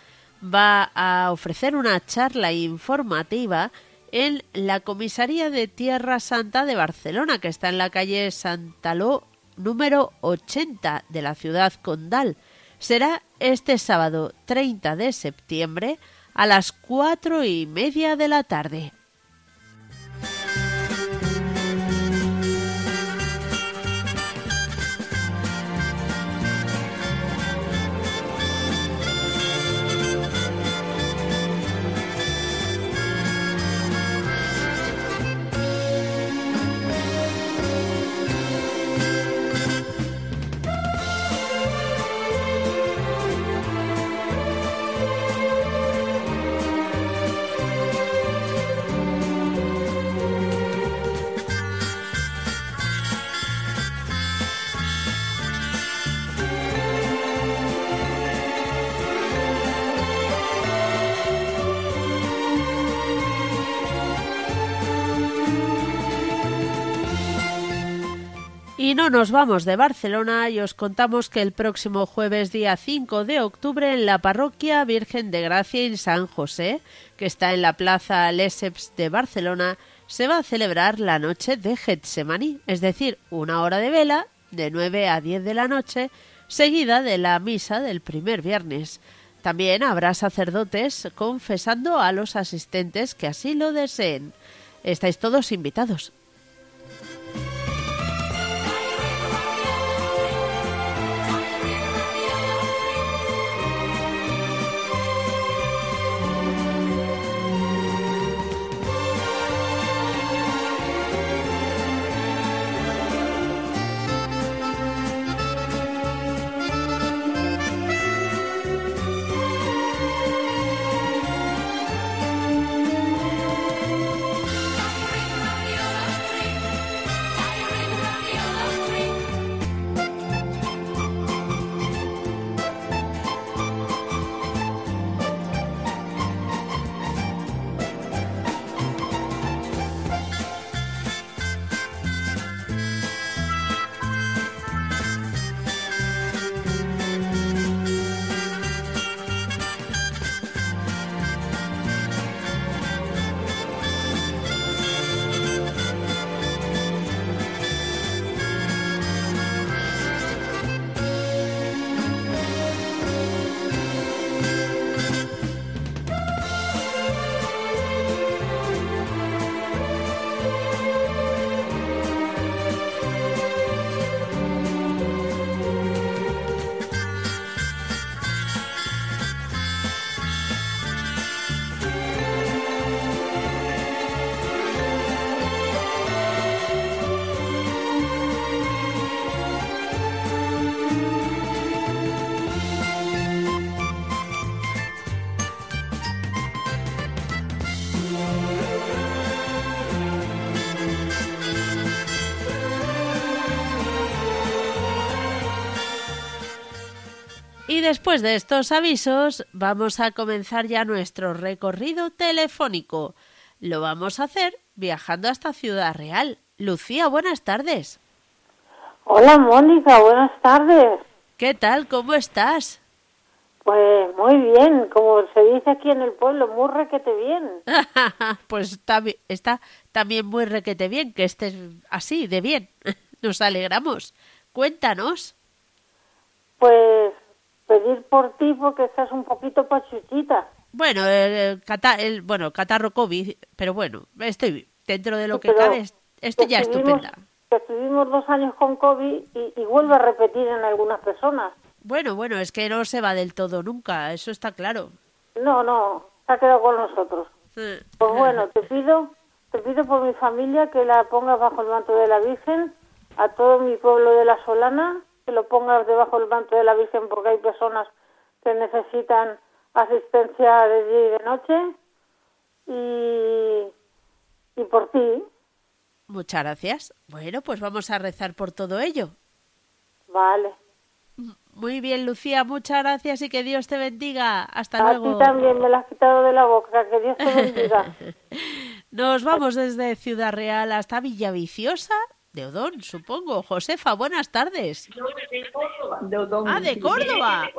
va 0.44 0.90
a 0.94 1.32
ofrecer 1.32 1.74
una 1.74 2.04
charla 2.04 2.52
informativa 2.52 3.72
en 4.12 4.42
la 4.52 4.80
Comisaría 4.80 5.48
de 5.48 5.68
Tierra 5.68 6.20
Santa 6.20 6.66
de 6.66 6.74
Barcelona, 6.74 7.38
que 7.38 7.48
está 7.48 7.70
en 7.70 7.78
la 7.78 7.88
calle 7.88 8.30
Santaló 8.30 9.26
número 9.56 10.12
80 10.20 11.06
de 11.08 11.22
la 11.22 11.34
ciudad 11.34 11.72
condal. 11.80 12.36
Será 12.78 13.22
este 13.40 13.78
sábado 13.78 14.34
30 14.44 14.96
de 14.96 15.14
septiembre 15.14 15.98
a 16.34 16.44
las 16.44 16.72
cuatro 16.72 17.42
y 17.42 17.64
media 17.64 18.16
de 18.16 18.28
la 18.28 18.44
tarde. 18.44 18.92
No 68.98 69.10
nos 69.10 69.30
vamos 69.30 69.64
de 69.64 69.76
Barcelona 69.76 70.50
y 70.50 70.58
os 70.58 70.74
contamos 70.74 71.30
que 71.30 71.40
el 71.40 71.52
próximo 71.52 72.04
jueves 72.04 72.50
día 72.50 72.76
5 72.76 73.24
de 73.24 73.40
octubre 73.40 73.94
en 73.94 74.06
la 74.06 74.18
parroquia 74.18 74.84
Virgen 74.84 75.30
de 75.30 75.40
Gracia 75.40 75.82
en 75.82 75.96
San 75.96 76.26
José, 76.26 76.80
que 77.16 77.24
está 77.24 77.54
en 77.54 77.62
la 77.62 77.74
plaza 77.74 78.32
Lesseps 78.32 78.92
de 78.96 79.08
Barcelona, 79.08 79.78
se 80.08 80.26
va 80.26 80.38
a 80.38 80.42
celebrar 80.42 80.98
la 80.98 81.20
noche 81.20 81.56
de 81.56 81.76
Getsemaní, 81.76 82.58
es 82.66 82.80
decir, 82.80 83.18
una 83.30 83.62
hora 83.62 83.78
de 83.78 83.90
vela 83.90 84.26
de 84.50 84.72
9 84.72 85.08
a 85.08 85.20
10 85.20 85.44
de 85.44 85.54
la 85.54 85.68
noche, 85.68 86.10
seguida 86.48 87.00
de 87.00 87.18
la 87.18 87.38
misa 87.38 87.78
del 87.78 88.00
primer 88.00 88.42
viernes. 88.42 88.98
También 89.42 89.84
habrá 89.84 90.12
sacerdotes 90.12 91.06
confesando 91.14 92.00
a 92.00 92.10
los 92.10 92.34
asistentes 92.34 93.14
que 93.14 93.28
así 93.28 93.54
lo 93.54 93.72
deseen. 93.72 94.32
Estáis 94.82 95.18
todos 95.18 95.52
invitados. 95.52 96.12
Y 207.78 207.80
después 207.80 208.22
de 208.22 208.34
estos 208.34 208.72
avisos, 208.72 209.46
vamos 209.52 210.00
a 210.00 210.10
comenzar 210.10 210.66
ya 210.66 210.84
nuestro 210.84 211.32
recorrido 211.32 212.10
telefónico. 212.10 213.14
Lo 213.60 213.80
vamos 213.80 214.18
a 214.18 214.24
hacer 214.24 214.52
viajando 214.74 215.28
hasta 215.28 215.52
Ciudad 215.52 215.94
Real. 215.94 216.38
Lucía, 216.56 217.06
buenas 217.06 217.42
tardes. 217.42 218.00
Hola, 219.04 219.38
Mónica, 219.38 220.00
buenas 220.00 220.32
tardes. 220.42 220.98
¿Qué 221.36 221.54
tal? 221.54 221.86
¿Cómo 221.86 222.14
estás? 222.14 222.82
Pues 223.62 224.12
muy 224.16 224.36
bien, 224.38 224.88
como 224.92 225.22
se 225.32 225.40
dice 225.54 225.70
aquí 225.70 225.88
en 225.88 226.02
el 226.02 226.14
pueblo, 226.14 226.48
muy 226.48 226.68
requete 226.70 227.14
bien. 227.14 227.48
pues 228.48 228.72
está, 228.72 229.04
está 229.28 229.60
también 229.92 230.26
muy 230.26 230.46
requete 230.46 230.88
bien 230.88 231.12
que 231.12 231.22
estés 231.22 231.54
así, 231.90 232.26
de 232.26 232.40
bien. 232.40 232.70
Nos 233.22 233.40
alegramos. 233.40 234.14
Cuéntanos. 234.52 235.37
Pedir 237.82 238.02
por 238.04 238.36
ti 238.38 238.54
porque 238.54 238.84
estás 238.84 239.10
un 239.12 239.24
poquito 239.24 239.66
pachuchita. 239.68 240.48
Bueno, 240.72 241.06
el, 241.06 241.62
cata- 241.64 241.94
el- 241.96 242.22
bueno, 242.22 242.52
catarro 242.52 242.90
COVID, 242.92 243.32
pero 243.56 243.74
bueno, 243.74 244.02
estoy 244.20 244.68
dentro 244.86 245.16
de 245.16 245.28
lo 245.28 245.36
Sí, 245.36 245.40
que 245.48 245.54
cabe, 245.54 245.84
estoy 246.20 246.46
que 246.46 246.50
ya 246.52 246.58
estuvimos- 246.60 247.02
estupenda. 247.02 247.12
Que 247.50 247.56
estuvimos 247.56 248.10
dos 248.10 248.28
años 248.28 248.54
con 248.56 248.76
COVID 248.76 249.22
y, 249.34 249.52
y 249.56 249.64
vuelve 249.64 249.94
a 249.94 249.98
repetir 249.98 250.46
en 250.46 250.64
algunas 250.64 251.00
personas. 251.00 251.52
Bueno, 251.82 252.14
bueno, 252.16 252.36
es 252.38 252.52
que 252.52 252.68
no 252.68 252.84
se 252.84 253.00
va 253.00 253.14
del 253.14 253.32
todo 253.34 253.62
nunca, 253.62 254.12
eso 254.12 254.30
está 254.30 254.52
claro. 254.52 254.90
No, 255.40 255.62
no, 255.62 256.04
se 256.26 256.32
ha 256.34 256.38
quedado 256.38 256.60
con 256.60 256.76
nosotros. 256.76 257.28
Pues 257.54 258.12
bueno, 258.12 258.48
te 258.48 258.60
pido, 258.62 259.10
te 259.50 259.58
pido 259.60 259.84
por 259.84 260.02
mi 260.02 260.12
familia 260.14 260.70
que 260.70 260.84
la 260.84 261.04
pongas 261.04 261.38
bajo 261.40 261.62
el 261.62 261.68
manto 261.68 261.96
de 261.96 262.06
la 262.06 262.18
Virgen, 262.20 262.74
a 263.16 263.28
todo 263.30 263.60
mi 263.60 263.76
pueblo 263.78 264.10
de 264.12 264.24
la 264.26 264.44
Solana, 264.44 265.00
que 265.28 265.32
lo 265.32 265.46
pongas 265.46 265.86
debajo 265.86 266.18
del 266.18 266.26
manto 266.30 266.56
de 266.56 266.64
la 266.64 266.72
Virgen 266.72 267.06
porque 267.10 267.28
hay 267.28 267.36
personas 267.36 267.86
que 268.42 268.54
necesitan 268.54 269.38
asistencia 269.74 270.66
de 270.66 270.84
día 270.88 271.06
y 271.06 271.10
de 271.10 271.18
noche. 271.18 271.76
Y, 274.56 274.60
y 274.60 274.64
por 274.64 274.90
ti, 274.90 275.22
Muchas 276.06 276.42
gracias. 276.42 276.94
Bueno, 277.08 277.42
pues 277.42 277.60
vamos 277.60 277.90
a 277.90 277.98
rezar 277.98 278.32
por 278.32 278.52
todo 278.52 278.80
ello. 278.80 279.10
vale. 280.08 280.54
Muy 281.52 281.80
bien, 281.80 282.06
Lucía, 282.06 282.44
muchas 282.44 282.82
gracias 282.84 283.20
y 283.20 283.28
que 283.28 283.42
Dios 283.42 283.66
te 283.66 283.76
bendiga. 283.76 284.44
Hasta 284.44 284.78
A 284.78 284.94
luego. 284.94 285.18
ti 285.18 285.24
también 285.24 285.58
me 285.58 285.68
la 285.68 285.78
has 285.80 285.86
quitado 285.88 286.22
de 286.22 286.32
la 286.32 286.46
boca, 286.46 286.88
que 286.88 287.00
Dios 287.00 287.16
te 287.18 287.34
bendiga. 287.34 287.94
Nos 288.92 289.24
vamos 289.24 289.54
desde 289.56 289.94
Ciudad 289.96 290.32
Real 290.32 290.72
hasta 290.72 291.00
Villaviciosa 291.00 291.94
de 292.38 292.46
Odón, 292.46 292.82
supongo. 292.82 293.42
Josefa, 293.42 293.94
buenas 293.94 294.30
tardes. 294.30 294.88
Ah, 296.46 296.60
de 296.60 296.78
Córdoba. 296.78 297.50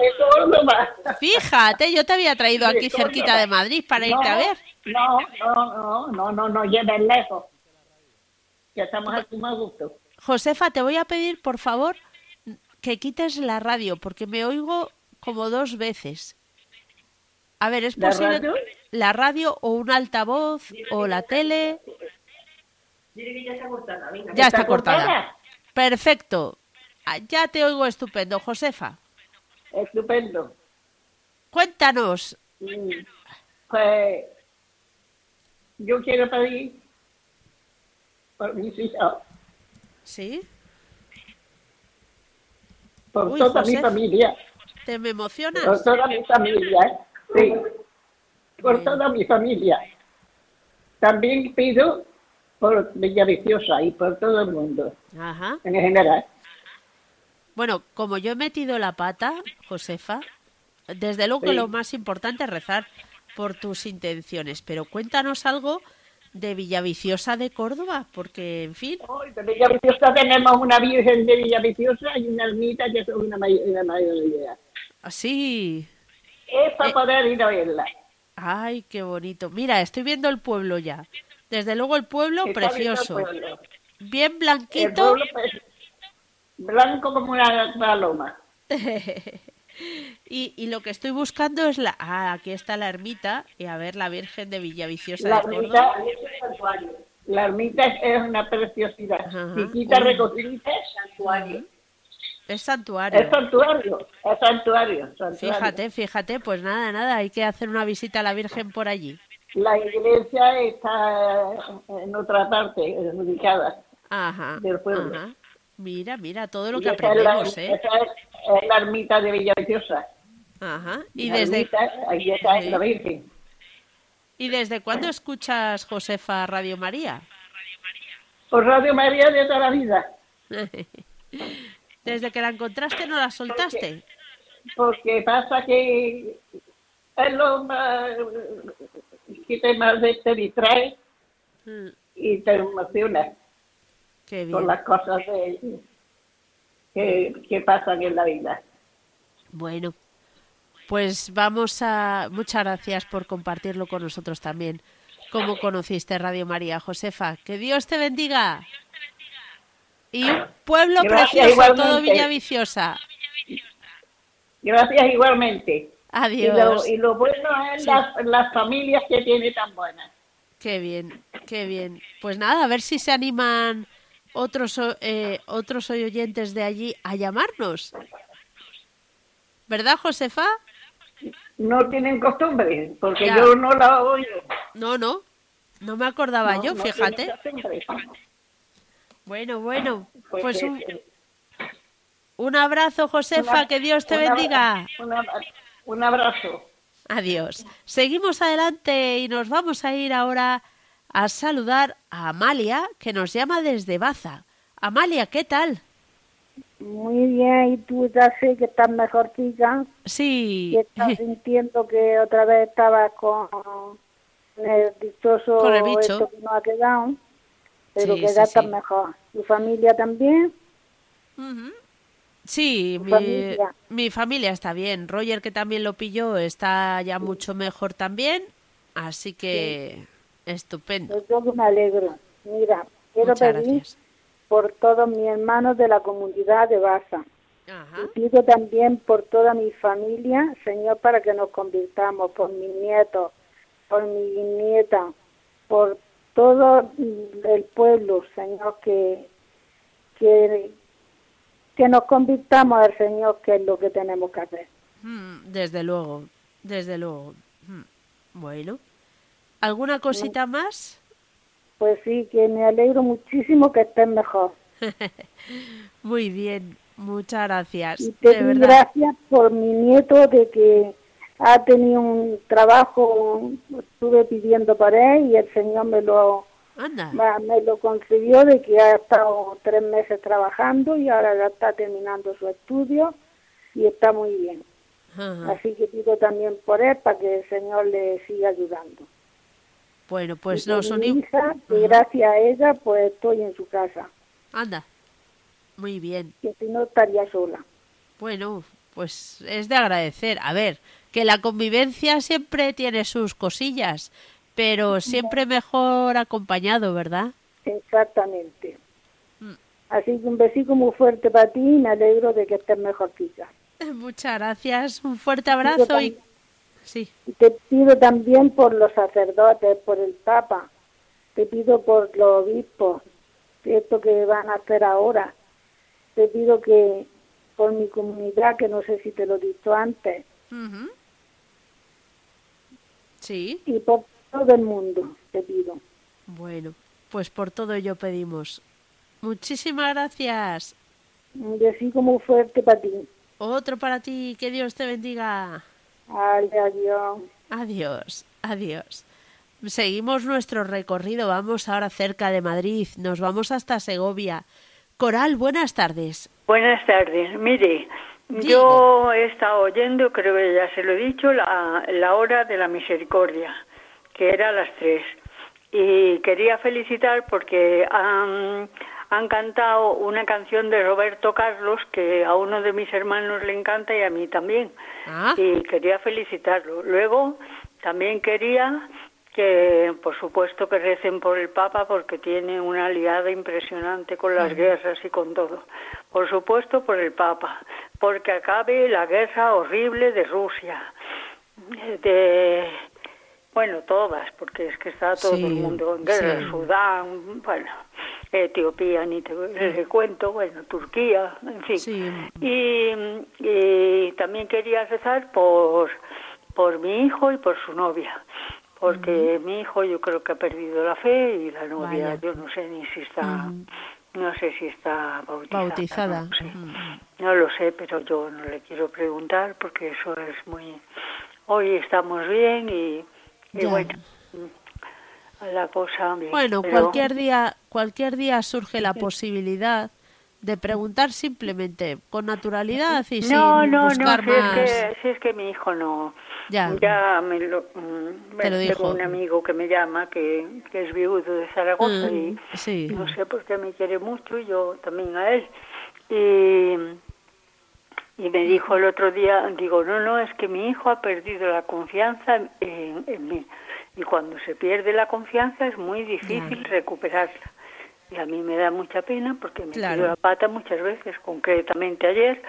De 0.00 0.12
Córdoba. 0.30 0.94
Fíjate, 1.18 1.92
yo 1.92 2.04
te 2.04 2.12
había 2.12 2.36
traído 2.36 2.66
aquí 2.66 2.80
De 2.80 2.90
Córdoba. 2.90 3.04
cerquita 3.10 3.36
de 3.38 3.46
Madrid 3.46 3.84
para 3.88 4.06
irte 4.06 4.28
a 4.28 4.36
ver. 4.36 4.58
No, 4.84 5.18
no, 5.38 5.76
no, 5.76 6.06
no, 6.12 6.32
no, 6.32 6.48
no 6.48 6.64
lleves 6.64 7.00
lejos. 7.00 7.44
Que 8.74 8.82
estamos 8.82 9.14
aquí 9.14 9.36
más 9.36 9.56
gusto. 9.56 9.98
Josefa, 10.24 10.70
te 10.70 10.82
voy 10.82 10.96
a 10.96 11.04
pedir, 11.04 11.40
por 11.40 11.58
favor, 11.58 11.96
que 12.80 12.98
quites 12.98 13.38
la 13.38 13.60
radio, 13.60 13.96
porque 13.96 14.26
me 14.26 14.44
oigo 14.44 14.90
como 15.20 15.48
dos 15.50 15.78
veces. 15.78 16.36
A 17.60 17.70
ver, 17.70 17.84
¿es 17.84 17.96
¿La 17.96 18.08
posible 18.08 18.32
radio? 18.38 18.54
la 18.90 19.12
radio 19.12 19.56
o 19.62 19.70
un 19.70 19.90
altavoz 19.90 20.64
o 20.90 21.06
la 21.06 21.22
tele? 21.22 21.80
Ya 23.14 24.46
está 24.48 24.66
cortada. 24.66 25.36
Perfecto. 25.74 26.58
Ah, 27.04 27.18
Ya 27.18 27.48
te 27.48 27.64
oigo 27.64 27.84
estupendo, 27.86 28.38
Josefa. 28.40 28.98
Estupendo. 29.82 30.54
Cuéntanos. 31.54 32.36
Pues 33.68 34.24
yo 35.78 36.00
quiero 36.02 36.30
pedir 36.30 36.80
por 38.36 38.54
mis 38.54 38.78
hijos, 38.78 39.14
¿Sí? 40.04 40.42
por 43.12 43.28
Uy, 43.30 43.38
toda 43.38 43.62
mi 43.62 43.76
familia, 43.76 44.36
¿Te 44.84 44.98
me 44.98 45.10
por 45.10 45.20
emocionas? 45.20 45.82
toda 45.84 46.06
mi 46.08 46.24
familia, 46.24 46.98
sí, 47.34 47.52
por 48.60 48.78
Bien. 48.78 48.84
toda 48.84 49.08
mi 49.10 49.24
familia. 49.24 49.78
También 51.00 51.54
pido 51.54 52.04
por 52.62 52.92
Villaviciosa 52.94 53.82
y 53.82 53.90
por 53.90 54.20
todo 54.20 54.40
el 54.42 54.52
mundo, 54.52 54.94
Ajá. 55.18 55.58
en 55.64 55.74
general. 55.74 56.24
Bueno, 57.56 57.82
como 57.94 58.18
yo 58.18 58.32
he 58.32 58.36
metido 58.36 58.78
la 58.78 58.92
pata, 58.92 59.34
Josefa, 59.68 60.20
desde 60.86 61.26
luego 61.26 61.42
que 61.42 61.52
lo 61.54 61.66
más 61.66 61.92
importante 61.92 62.44
es 62.44 62.50
rezar 62.50 62.86
por 63.34 63.54
tus 63.54 63.84
intenciones, 63.84 64.62
pero 64.62 64.84
cuéntanos 64.84 65.44
algo 65.44 65.82
de 66.34 66.54
Villaviciosa 66.54 67.36
de 67.36 67.50
Córdoba, 67.50 68.06
porque, 68.14 68.62
en 68.62 68.76
fin, 68.76 68.98
de 69.34 69.42
Villaviciosa 69.42 70.14
tenemos 70.14 70.52
una 70.56 70.78
Virgen 70.78 71.26
de 71.26 71.36
Villaviciosa 71.36 72.16
y 72.16 72.28
una 72.28 72.44
ermita 72.44 72.84
que 72.92 73.00
es 73.00 73.08
una, 73.08 73.36
may- 73.38 73.60
una 73.66 73.82
mayoría. 73.82 74.56
así. 75.02 75.84
Es 76.46 76.74
para 76.78 76.90
Eh. 76.90 76.92
poder 76.92 77.26
ir 77.26 77.42
a 77.42 77.46
verla. 77.48 77.84
Ay, 78.36 78.82
qué 78.88 79.02
bonito. 79.02 79.50
Mira, 79.50 79.80
estoy 79.80 80.04
viendo 80.04 80.28
el 80.28 80.38
pueblo 80.38 80.78
ya. 80.78 81.04
Desde 81.52 81.76
luego 81.76 81.96
el 81.96 82.06
pueblo 82.06 82.46
Está 82.46 82.60
viendo 82.70 82.92
el 82.92 82.96
precioso. 82.96 83.14
pueblo. 83.14 83.60
Bien 84.00 84.32
El 84.32 84.38
blanquito. 84.38 85.10
pueblo 85.10 85.24
blanco 86.56 87.12
como 87.14 87.32
una 87.32 87.74
paloma. 87.78 88.36
Y, 90.28 90.52
y 90.56 90.66
lo 90.66 90.80
que 90.80 90.90
estoy 90.90 91.10
buscando 91.12 91.66
es 91.66 91.78
la... 91.78 91.96
Ah, 91.98 92.32
aquí 92.34 92.52
está 92.52 92.76
la 92.76 92.88
ermita. 92.90 93.46
Y 93.58 93.64
a 93.66 93.78
ver, 93.78 93.96
la 93.96 94.10
Virgen 94.10 94.50
de 94.50 94.58
Villaviciosa 94.60 95.28
La 95.28 95.36
de 95.36 95.42
Córdoba. 95.42 95.94
ermita, 95.96 96.90
la 97.26 97.44
ermita 97.46 97.82
es 97.86 98.22
una 98.22 98.48
preciosidad. 98.50 99.20
Ajá. 99.26 99.54
Chiquita, 99.56 99.96
Uy. 99.98 100.04
recogidita. 100.04 100.70
Es 100.70 100.84
santuario. 100.94 101.64
Es 102.48 102.62
santuario, 102.62 103.18
es 104.24 104.38
santuario, 104.40 105.06
santuario. 105.16 105.38
Fíjate, 105.38 105.90
fíjate, 105.90 106.40
pues 106.40 106.62
nada, 106.62 106.92
nada, 106.92 107.16
hay 107.16 107.30
que 107.30 107.42
hacer 107.44 107.68
una 107.68 107.84
visita 107.86 108.20
a 108.20 108.22
la 108.22 108.34
Virgen 108.34 108.72
por 108.72 108.88
allí. 108.88 109.18
La 109.54 109.76
iglesia 109.78 110.60
está 110.60 111.52
en 111.88 112.16
otra 112.16 112.48
parte, 112.48 112.80
ubicada. 113.12 113.82
Ajá. 114.08 114.58
Del 114.60 114.80
pueblo. 114.80 115.14
ajá. 115.16 115.34
Mira, 115.78 116.16
mira, 116.16 116.46
todo 116.48 116.70
lo 116.72 116.78
Y 116.78 116.82
que 116.82 116.90
es 116.90 117.00
la- 117.00 117.08
aprendemos, 117.08 117.58
¿eh? 117.58 117.72
esa 117.74 117.88
es, 117.98 118.68
la 118.68 118.76
ermita 118.78 119.20
de 119.20 119.32
Villaviciosa. 119.32 120.06
Ajá. 120.60 121.00
¿Y 121.14 121.28
La 121.30 121.38
desde, 121.38 121.56
ermita, 121.62 121.78
ahí 122.08 122.30
está 122.30 122.60
Sí. 122.60 122.70
la 122.70 122.78
Virgen. 122.78 123.30
¿Y 124.38 124.48
desde 124.48 124.80
cuándo 124.80 125.08
escuchas, 125.08 125.84
Josefa, 125.86 126.46
Radio 126.46 126.76
María? 126.76 127.20
Por 128.50 128.64
Radio 128.64 128.94
María 128.94 129.30
de 129.30 129.44
toda 129.46 129.58
la 129.58 129.70
vida. 129.70 130.06
Desde 132.04 132.30
que 132.30 132.40
la 132.42 132.48
encontraste 132.50 133.06
no 133.06 133.16
la 133.16 133.30
soltaste. 133.30 134.02
Porque 134.76 135.22
pasa 135.22 135.64
que 135.64 136.38
es 137.16 137.32
lo 137.32 137.64
más 137.64 138.10
te, 139.60 139.76
más 139.76 140.00
te 140.24 140.34
distrae 140.34 140.96
Mm, 141.64 141.88
y 142.16 142.38
te 142.38 142.54
emociona 142.54 143.32
Qué 144.26 144.42
con 144.50 144.62
bien. 144.62 144.66
las 144.66 144.82
cosas 144.82 145.18
de, 145.26 145.80
que, 146.94 147.32
que 147.48 147.60
pasan 147.60 148.02
en 148.02 148.16
la 148.16 148.24
vida. 148.24 148.62
Bueno, 149.50 149.94
pues 150.88 151.32
vamos 151.32 151.80
a... 151.82 152.28
Muchas 152.30 152.64
gracias 152.64 153.04
por 153.06 153.26
compartirlo 153.26 153.86
con 153.86 154.02
nosotros 154.02 154.40
también. 154.40 154.82
¿Cómo 155.30 155.58
conociste 155.58 156.18
Radio 156.18 156.46
María, 156.46 156.80
Josefa? 156.80 157.36
Que 157.44 157.58
Dios 157.58 157.86
te 157.86 157.96
bendiga. 157.96 158.66
Y 160.10 160.28
un 160.28 160.44
pueblo 160.64 161.00
Gracias, 161.02 161.46
precioso, 161.46 161.74
todo 161.74 161.84
igualmente. 161.84 162.12
Villaviciosa. 162.12 162.98
Gracias 164.62 165.12
igualmente. 165.12 165.91
Y 166.14 166.46
lo, 166.46 166.52
Adiós. 166.52 166.88
y 166.88 166.96
lo 166.98 167.14
bueno 167.14 167.48
es 167.74 167.82
Sí. 167.84 167.88
las, 167.88 168.14
las 168.24 168.52
familias 168.52 169.02
que 169.08 169.22
tiene 169.22 169.50
tan 169.52 169.74
buenas. 169.74 170.10
Qué 170.58 170.78
bien, 170.78 171.24
qué 171.46 171.66
bien. 171.66 172.00
Pues 172.20 172.36
nada, 172.38 172.64
a 172.64 172.68
ver 172.68 172.82
si 172.82 172.98
se 172.98 173.10
animan 173.12 173.86
otros 174.34 174.78
eh, 175.00 175.40
otros 175.46 175.88
oyentes 175.90 176.52
de 176.54 176.62
allí 176.64 176.94
a 177.02 177.16
llamarnos. 177.16 177.94
¿Verdad, 179.66 179.96
Josefa? 179.96 180.46
No 181.56 181.88
tienen 181.88 182.20
costumbre, 182.20 182.94
porque 183.00 183.26
Ya. 183.26 183.36
yo 183.38 183.54
no 183.56 183.70
la 183.72 184.02
oigo. 184.02 184.42
No, 184.74 184.98
no. 184.98 185.20
No 185.80 185.96
me 185.96 186.06
acordaba 186.06 186.56
No, 186.56 186.62
yo, 186.62 186.74
no 186.74 186.82
fíjate. 186.84 187.32
Bueno, 189.24 189.60
bueno. 189.60 190.08
Pues, 190.30 190.42
Pues 190.42 190.62
un, 190.62 190.82
un 192.36 192.56
abrazo, 192.56 193.08
Josefa. 193.08 193.50
una- 193.52 193.66
Que 193.68 193.80
Dios 193.80 194.06
te 194.06 194.16
una- 194.16 194.34
bendiga. 194.34 194.86
una- 194.98 195.24
un 195.84 196.02
abrazo. 196.02 196.62
Adiós. 197.08 197.66
Seguimos 197.84 198.40
adelante 198.42 199.18
y 199.18 199.28
nos 199.28 199.48
vamos 199.48 199.84
a 199.84 199.94
ir 199.94 200.12
ahora 200.12 200.62
a 201.12 201.28
saludar 201.28 201.96
a 202.10 202.30
Amalia, 202.30 202.88
que 202.98 203.12
nos 203.12 203.32
llama 203.32 203.60
desde 203.60 203.98
Baza. 203.98 204.44
Amalia, 204.80 205.26
¿qué 205.26 205.44
tal? 205.44 205.80
Muy 206.80 207.26
bien, 207.34 207.74
y 207.74 207.76
tú 207.78 208.10
ya 208.14 208.32
sé 208.40 208.56
que 208.56 208.64
estás 208.64 208.88
mejor, 208.88 209.32
chica, 209.36 209.84
Sí. 210.04 210.70
y 210.74 210.78
estás 210.78 211.16
sintiendo 211.18 211.86
que 211.86 212.18
otra 212.18 212.44
vez 212.44 212.68
estabas 212.68 213.12
con 213.12 213.48
el 214.56 214.92
dichoso 215.00 215.58
Con 215.58 215.74
el 215.74 215.82
bicho. 215.82 216.00
esto 216.00 216.30
que 216.30 216.38
nos 216.38 216.52
ha 216.52 216.60
quedado, 216.62 217.14
pero 217.94 218.14
Sí, 218.14 218.20
que 218.20 218.28
sí, 218.28 218.34
ya 218.36 218.42
estás 218.42 218.64
sí. 218.64 218.70
mejor. 218.70 219.14
¿Tu 219.32 219.42
familia 219.44 219.94
también? 219.96 220.52
Ujú. 221.38 221.72
Sí, 222.44 222.98
mi 223.02 223.10
familia. 223.10 223.74
mi 223.88 224.10
familia 224.10 224.50
está 224.50 224.72
bien. 224.72 225.08
Roger, 225.08 225.40
que 225.42 225.50
también 225.50 225.84
lo 225.84 225.92
pilló, 225.94 226.36
está 226.36 227.00
ya 227.02 227.18
mucho 227.18 227.54
mejor 227.54 227.94
también. 227.94 228.42
Así 228.94 229.32
que 229.32 230.06
estupendo. 230.46 231.24
Yo 231.28 231.42
que 231.42 231.52
me 231.52 231.64
alegro. 231.64 232.16
Mira, 232.44 232.86
quiero 233.14 233.30
Muchas 233.30 233.52
pedir 233.52 233.74
gracias. 233.76 233.98
por 234.48 234.72
todos 234.72 235.08
mis 235.08 235.26
hermanos 235.26 235.76
de 235.76 235.88
la 235.88 236.00
comunidad 236.00 236.68
de 236.68 236.78
Baza, 236.78 237.24
Ajá. 237.68 238.02
Y 238.02 238.06
pido 238.08 238.42
también 238.42 238.96
por 238.98 239.22
toda 239.22 239.54
mi 239.54 239.70
familia, 239.70 240.54
Señor, 240.64 240.98
para 240.98 241.22
que 241.22 241.32
nos 241.32 241.50
convirtamos, 241.50 242.32
por 242.32 242.50
mis 242.52 242.74
nietos, 242.74 243.32
por 243.88 244.02
mi 244.04 244.42
nieta, 244.42 245.12
por 245.68 245.96
todo 246.34 246.90
el 247.44 247.64
pueblo, 247.74 248.24
Señor, 248.34 248.78
que, 248.82 249.28
que, 250.18 250.72
que 251.76 251.88
nos 251.88 252.04
convirtamos 252.04 252.78
al 252.86 252.96
Señor, 252.98 253.40
que 253.42 253.56
es 253.56 253.62
lo 253.62 253.78
que 253.78 253.90
tenemos 253.90 254.30
que 254.30 254.40
hacer. 254.40 254.66
Mm, 255.02 255.50
Desde 255.52 255.82
luego, 255.82 256.24
desde 256.62 256.98
luego. 256.98 257.34
Mm, 257.66 257.82
Bueno. 258.34 258.78
¿Alguna 259.60 259.98
cosita 260.00 260.46
más? 260.46 260.98
Pues 261.78 261.98
sí, 262.04 262.28
que 262.32 262.48
me 262.48 262.64
alegro 262.64 263.02
muchísimo 263.02 263.70
que 263.72 263.82
estén 263.82 264.14
mejor. 264.14 264.52
Muy 266.02 266.30
bien, 266.30 266.76
muchas 266.96 267.44
gracias. 267.48 268.00
Y 268.00 268.12
te 268.12 268.28
De 268.30 268.34
doy 268.42 268.44
verdad. 268.58 268.68
gracias 268.68 269.16
por 269.28 269.50
mi 269.52 269.72
nieto 269.72 270.26
de 270.26 270.48
que 270.50 270.94
ha 271.38 271.64
tenido 271.64 272.00
un 272.00 272.40
trabajo, 272.48 273.50
estuve 273.78 274.24
pidiendo 274.24 274.76
para 274.76 275.16
él 275.16 275.30
y 275.30 275.36
el 275.36 275.52
Señor 275.54 275.84
me 275.86 276.00
lo, 276.02 276.46
Anda. 276.76 277.12
me 277.40 277.60
lo 277.62 277.76
concedió 277.78 278.44
de 278.44 278.62
que 278.62 278.78
ha 278.78 278.96
estado 278.96 279.58
tres 279.62 279.82
meses 279.82 280.20
trabajando 280.22 280.96
y 280.96 281.08
ahora 281.08 281.36
ya 281.36 281.46
está 281.48 281.72
terminando 281.74 282.34
su 282.38 282.48
estudio 282.48 283.14
y 283.74 283.86
está 283.86 284.12
muy 284.12 284.34
bien. 284.36 284.64
Ajá. 285.14 285.52
Así 285.52 285.74
que 285.74 285.86
pido 285.88 286.16
también 286.16 286.56
por 286.64 286.80
él 286.80 286.96
para 286.98 287.18
que 287.18 287.40
el 287.40 287.48
Señor 287.48 287.86
le 287.86 288.24
siga 288.26 288.48
ayudando. 288.48 289.06
Bueno, 290.08 290.36
pues 290.36 290.66
Y 290.66 290.70
mi 290.70 290.76
unimos. 290.90 291.24
hija, 291.24 291.54
que 291.68 291.78
gracias 291.80 292.30
a 292.30 292.38
ella 292.38 292.74
pues 292.74 293.12
estoy 293.12 293.42
en 293.42 293.54
su 293.54 293.66
casa, 293.68 294.08
Anda. 294.52 294.84
Muy 295.76 296.00
bien. 296.00 296.32
que 296.42 296.54
si 296.58 296.66
no 296.66 296.82
estaría 296.84 297.30
sola. 297.30 297.64
Bueno, 298.18 298.62
pues 298.94 299.42
es 299.48 299.68
de 299.68 299.74
agradecer. 299.74 300.38
A 300.42 300.52
ver, 300.52 300.78
que 301.12 301.24
la 301.24 301.40
convivencia 301.40 302.20
siempre 302.20 302.72
tiene 302.72 303.04
sus 303.04 303.34
cosillas, 303.34 304.12
pero 304.54 305.00
siempre 305.00 305.46
mejor 305.46 306.16
acompañado, 306.16 306.94
¿verdad? 306.94 307.32
Exactamente. 307.64 308.78
Mm. 309.40 309.52
Así 309.88 310.18
que 310.18 310.26
un 310.26 310.36
besito 310.36 310.74
muy 310.74 310.92
fuerte 310.92 311.30
para 311.30 311.50
ti 311.50 311.60
y 311.60 311.78
me 311.78 311.90
alegro 311.90 312.32
de 312.32 312.46
que 312.46 312.56
estés 312.56 312.78
mejorcita. 312.78 313.48
Muchas 313.94 314.38
gracias. 314.38 315.04
Un 315.04 315.16
fuerte 315.16 315.50
abrazo 315.50 316.00
y 316.00 316.18
sí. 316.82 317.08
Y 317.26 317.32
te 317.32 317.50
pido 317.68 317.96
también 317.98 318.50
por 318.50 318.74
los 318.74 318.92
sacerdotes, 318.92 319.78
por 319.78 319.98
el 319.98 320.12
Papa, 320.12 320.70
te 321.34 321.46
pido 321.46 321.82
por 321.82 322.16
los 322.16 322.44
obispos, 322.44 323.02
esto 323.64 324.00
que 324.00 324.24
van 324.24 324.48
a 324.50 324.54
hacer 324.54 324.84
ahora. 324.84 325.34
Te 326.14 326.28
pido 326.28 326.60
que 326.60 327.06
por 327.56 327.72
mi 327.72 327.88
comunidad, 327.88 328.56
que 328.56 328.68
no 328.68 328.82
sé 328.82 329.00
si 329.02 329.12
te 329.12 329.24
lo 329.24 329.36
he 329.36 329.38
dicho 329.38 329.72
antes, 329.72 330.24
Ujú. 330.50 330.90
Sí. 333.20 333.62
y 333.66 333.78
por 333.78 334.04
todo 334.32 334.54
el 334.54 334.62
mundo, 334.62 335.14
te 335.30 335.42
pido. 335.42 335.78
Bueno, 336.26 336.74
pues 337.10 337.30
por 337.30 337.50
todo 337.50 337.74
ello 337.74 337.94
pedimos. 337.94 338.62
Muchísimas 339.20 339.94
gracias. 339.94 340.74
Un 341.34 341.58
besito 341.58 342.02
muy 342.02 342.18
fuerte 342.20 342.62
para 342.62 342.80
ti. 342.80 342.90
Otro 343.38 343.76
para 343.76 344.00
ti. 344.00 344.36
Que 344.38 344.50
Dios 344.50 344.74
te 344.74 344.86
bendiga. 344.86 345.62
Ay, 346.08 346.50
adiós. 346.50 347.20
Adiós, 347.50 348.26
adiós. 348.42 349.04
Seguimos 349.66 350.24
nuestro 350.24 350.64
recorrido. 350.64 351.28
Vamos 351.28 351.68
ahora 351.68 351.88
cerca 351.90 352.30
de 352.30 352.42
Madrid. 352.42 352.88
Nos 352.98 353.20
vamos 353.20 353.52
hasta 353.52 353.78
Segovia. 353.78 354.44
Coral, 354.96 355.36
buenas 355.36 355.74
tardes. 355.74 356.28
Buenas 356.46 356.84
tardes. 356.86 357.38
Mire, 357.38 357.88
yo 358.28 359.12
he 359.12 359.26
estado 359.26 359.62
oyendo, 359.62 360.12
creo 360.12 360.34
que 360.34 360.54
ya 360.54 360.74
se 360.74 360.82
lo 360.82 360.92
he 360.92 360.96
dicho, 360.96 361.32
la, 361.32 361.84
la 361.88 362.14
hora 362.14 362.44
de 362.44 362.56
la 362.56 362.68
misericordia, 362.68 363.54
que 364.14 364.30
era 364.30 364.48
a 364.48 364.52
las 364.52 364.74
tres. 364.76 365.04
Y 365.70 366.18
quería 366.20 366.58
felicitar 366.58 367.24
porque 367.30 367.86
han, 367.90 368.68
han 369.10 369.28
cantado 369.28 369.92
una 369.94 370.24
canción 370.26 370.70
de 370.70 370.82
Roberto 370.82 371.32
Carlos 371.32 371.80
que 371.92 372.24
a 372.24 372.34
uno 372.34 372.60
de 372.62 372.72
mis 372.72 372.92
hermanos 372.92 373.42
le 373.44 373.58
encanta 373.58 373.96
y 373.96 374.02
a 374.02 374.10
mí 374.10 374.28
también. 374.28 374.70
Ah, 375.06 375.34
Y 375.36 375.62
quería 375.62 375.98
felicitarlo. 375.98 376.82
Luego, 376.82 377.38
también 377.82 378.20
quería 378.20 378.88
que, 379.34 379.94
por 380.02 380.18
supuesto, 380.18 380.68
que 380.68 380.78
recen 380.78 381.20
por 381.20 381.38
el 381.38 381.48
Papa 381.48 381.86
porque 381.86 382.18
tiene 382.18 382.60
una 382.60 382.86
aliada 382.86 383.30
impresionante 383.30 384.16
con 384.16 384.34
las 384.34 384.54
guerras 384.54 384.98
y 385.02 385.08
con 385.08 385.32
todo. 385.32 385.64
Por 386.10 386.28
supuesto, 386.28 386.84
por 386.84 386.98
el 386.98 387.12
Papa, 387.12 387.60
porque 387.98 388.32
acabe 388.32 388.88
la 388.88 389.06
guerra 389.06 389.54
horrible 389.54 390.12
de 390.12 390.24
Rusia, 390.24 390.82
de, 392.02 392.68
bueno, 393.54 393.80
todas, 393.80 394.30
porque 394.38 394.66
es 394.68 394.78
que 394.78 394.88
está 394.90 395.14
todo 395.16 395.36
Sí, 395.36 395.44
el 395.44 395.54
mundo 395.54 395.94
en 395.96 396.04
guerra, 396.04 396.38
sí. 396.40 396.50
Sudán, 396.50 397.42
bueno, 397.42 397.70
Etiopía, 398.32 399.04
ni 399.04 399.20
te 399.22 399.34
cuento, 399.86 400.32
bueno, 400.32 400.62
Turquía, 400.64 401.36
en 401.42 401.62
fin. 401.64 401.78
sí. 401.78 402.10
Y, 402.40 402.92
y 403.40 404.12
también 404.12 404.48
quería 404.48 404.84
rezar 404.86 405.30
por, 405.32 405.90
por 406.54 406.78
mi 406.78 407.06
hijo 407.06 407.30
y 407.32 407.36
por 407.36 407.56
su 407.66 407.74
novia, 407.74 408.24
porque 408.80 409.38
mi 409.44 409.60
hijo 409.60 409.84
yo 409.84 410.00
creo 410.00 410.22
que 410.22 410.32
ha 410.32 410.36
perdido 410.36 410.84
la 410.84 410.96
fe 410.96 411.36
y 411.36 411.50
la 411.50 411.66
novia 411.66 412.04
Vaya. 412.08 412.20
yo 412.20 412.34
no 412.34 412.48
sé 412.50 412.66
ni 412.68 412.84
si 412.86 413.00
está, 413.00 413.50
no 414.14 414.34
sé 414.40 414.52
si 414.58 414.66
está 414.68 415.22
bautizada. 415.26 415.64
Bautizada. 415.68 416.22
No, 416.22 416.34
sé. 416.36 416.44
Ujú. 416.46 416.66
No 417.18 417.34
lo 417.34 417.50
sé, 417.50 417.72
pero 417.72 418.00
yo 418.00 418.30
no 418.30 418.44
le 418.46 418.60
quiero 418.60 418.88
preguntar 418.88 419.56
porque 419.60 419.88
eso 419.88 420.14
es 420.16 420.34
muy... 420.46 420.80
Hoy 421.46 421.76
estamos 421.76 422.26
bien 422.28 422.68
y, 422.68 423.04
y 423.52 423.60
Ya. 423.62 423.68
bueno, 423.68 423.90
la 425.52 425.68
cosa 425.68 426.14
bien. 426.16 426.30
Bueno, 426.30 426.62
pero- 426.62 426.80
cualquier 426.80 427.14
día, 427.14 427.56
cualquier 427.68 428.16
día 428.16 428.42
surge 428.42 428.80
la 428.80 428.94
posibilidad 428.94 429.90
de 430.40 430.56
preguntar 430.56 431.12
simplemente 431.12 431.98
con 432.10 432.26
naturalidad 432.26 433.04
y 433.10 433.20
No, 433.20 433.26
sin 433.26 433.30
no, 433.38 433.66
no, 433.66 433.84
buscar 433.84 434.24
si 434.24 434.30
es, 434.30 434.36
más. 434.38 434.54
que, 434.54 434.96
si 435.02 435.08
es 435.08 435.18
que 435.20 435.32
mi 435.34 435.50
hijo 435.50 435.74
no. 435.74 436.14
Ya. 436.48 436.68
me 437.22 437.38
lo. 437.38 437.60
mm, 437.62 437.66
Te 437.76 438.30
lo 438.30 438.36
bueno, 438.36 438.58
dijo. 438.58 438.74
Tengo 438.82 438.90
un 438.94 439.00
amigo 439.02 439.42
que 439.42 439.52
me 439.52 439.68
llama 439.68 440.08
que, 440.10 440.62
que 440.72 440.88
es 440.88 440.94
viudo 440.94 441.22
de 441.22 441.46
Zaragoza 441.54 442.08
Mm, 442.10 442.14
y 442.14 442.38
sí. 442.54 442.88
no 442.90 443.06
sé 443.14 443.24
por 443.26 443.44
qué 443.44 443.56
me 443.58 443.72
quiere 443.72 443.98
mucho 444.00 444.36
y 444.38 444.46
yo 444.46 444.76
también 444.82 445.16
a 445.16 445.30
él. 445.30 445.46
Y, 446.10 446.76
y 448.18 448.28
me 448.30 448.44
dijo 448.44 448.76
el 448.76 448.84
otro 448.84 449.10
día, 449.10 449.46
digo, 449.56 449.82
no, 449.84 450.00
no, 450.00 450.18
es 450.18 450.32
que 450.34 450.46
mi 450.48 450.68
hijo 450.68 450.90
ha 450.90 451.00
perdido 451.00 451.50
la 451.50 451.62
confianza 451.62 452.36
en, 452.60 453.04
en- 453.06 453.28
mí. 453.28 453.46
Y 453.96 454.02
cuando 454.02 454.38
se 454.40 454.54
pierde 454.54 454.92
la 454.92 455.06
confianza 455.06 455.66
es 455.66 455.76
muy 455.76 456.04
difícil 456.04 456.64
recuperarla. 456.64 457.40
Y 458.10 458.16
a 458.16 458.26
mí 458.26 458.42
me 458.42 458.56
da 458.56 458.70
mucha 458.70 459.02
pena 459.02 459.36
porque 459.40 459.64
me 459.66 459.72
Claro. 459.72 459.94
tiro 459.96 460.06
la 460.08 460.16
pata 460.16 460.48
muchas 460.48 460.80
veces, 460.82 461.18
concretamente 461.20 462.06
ayer 462.06 462.42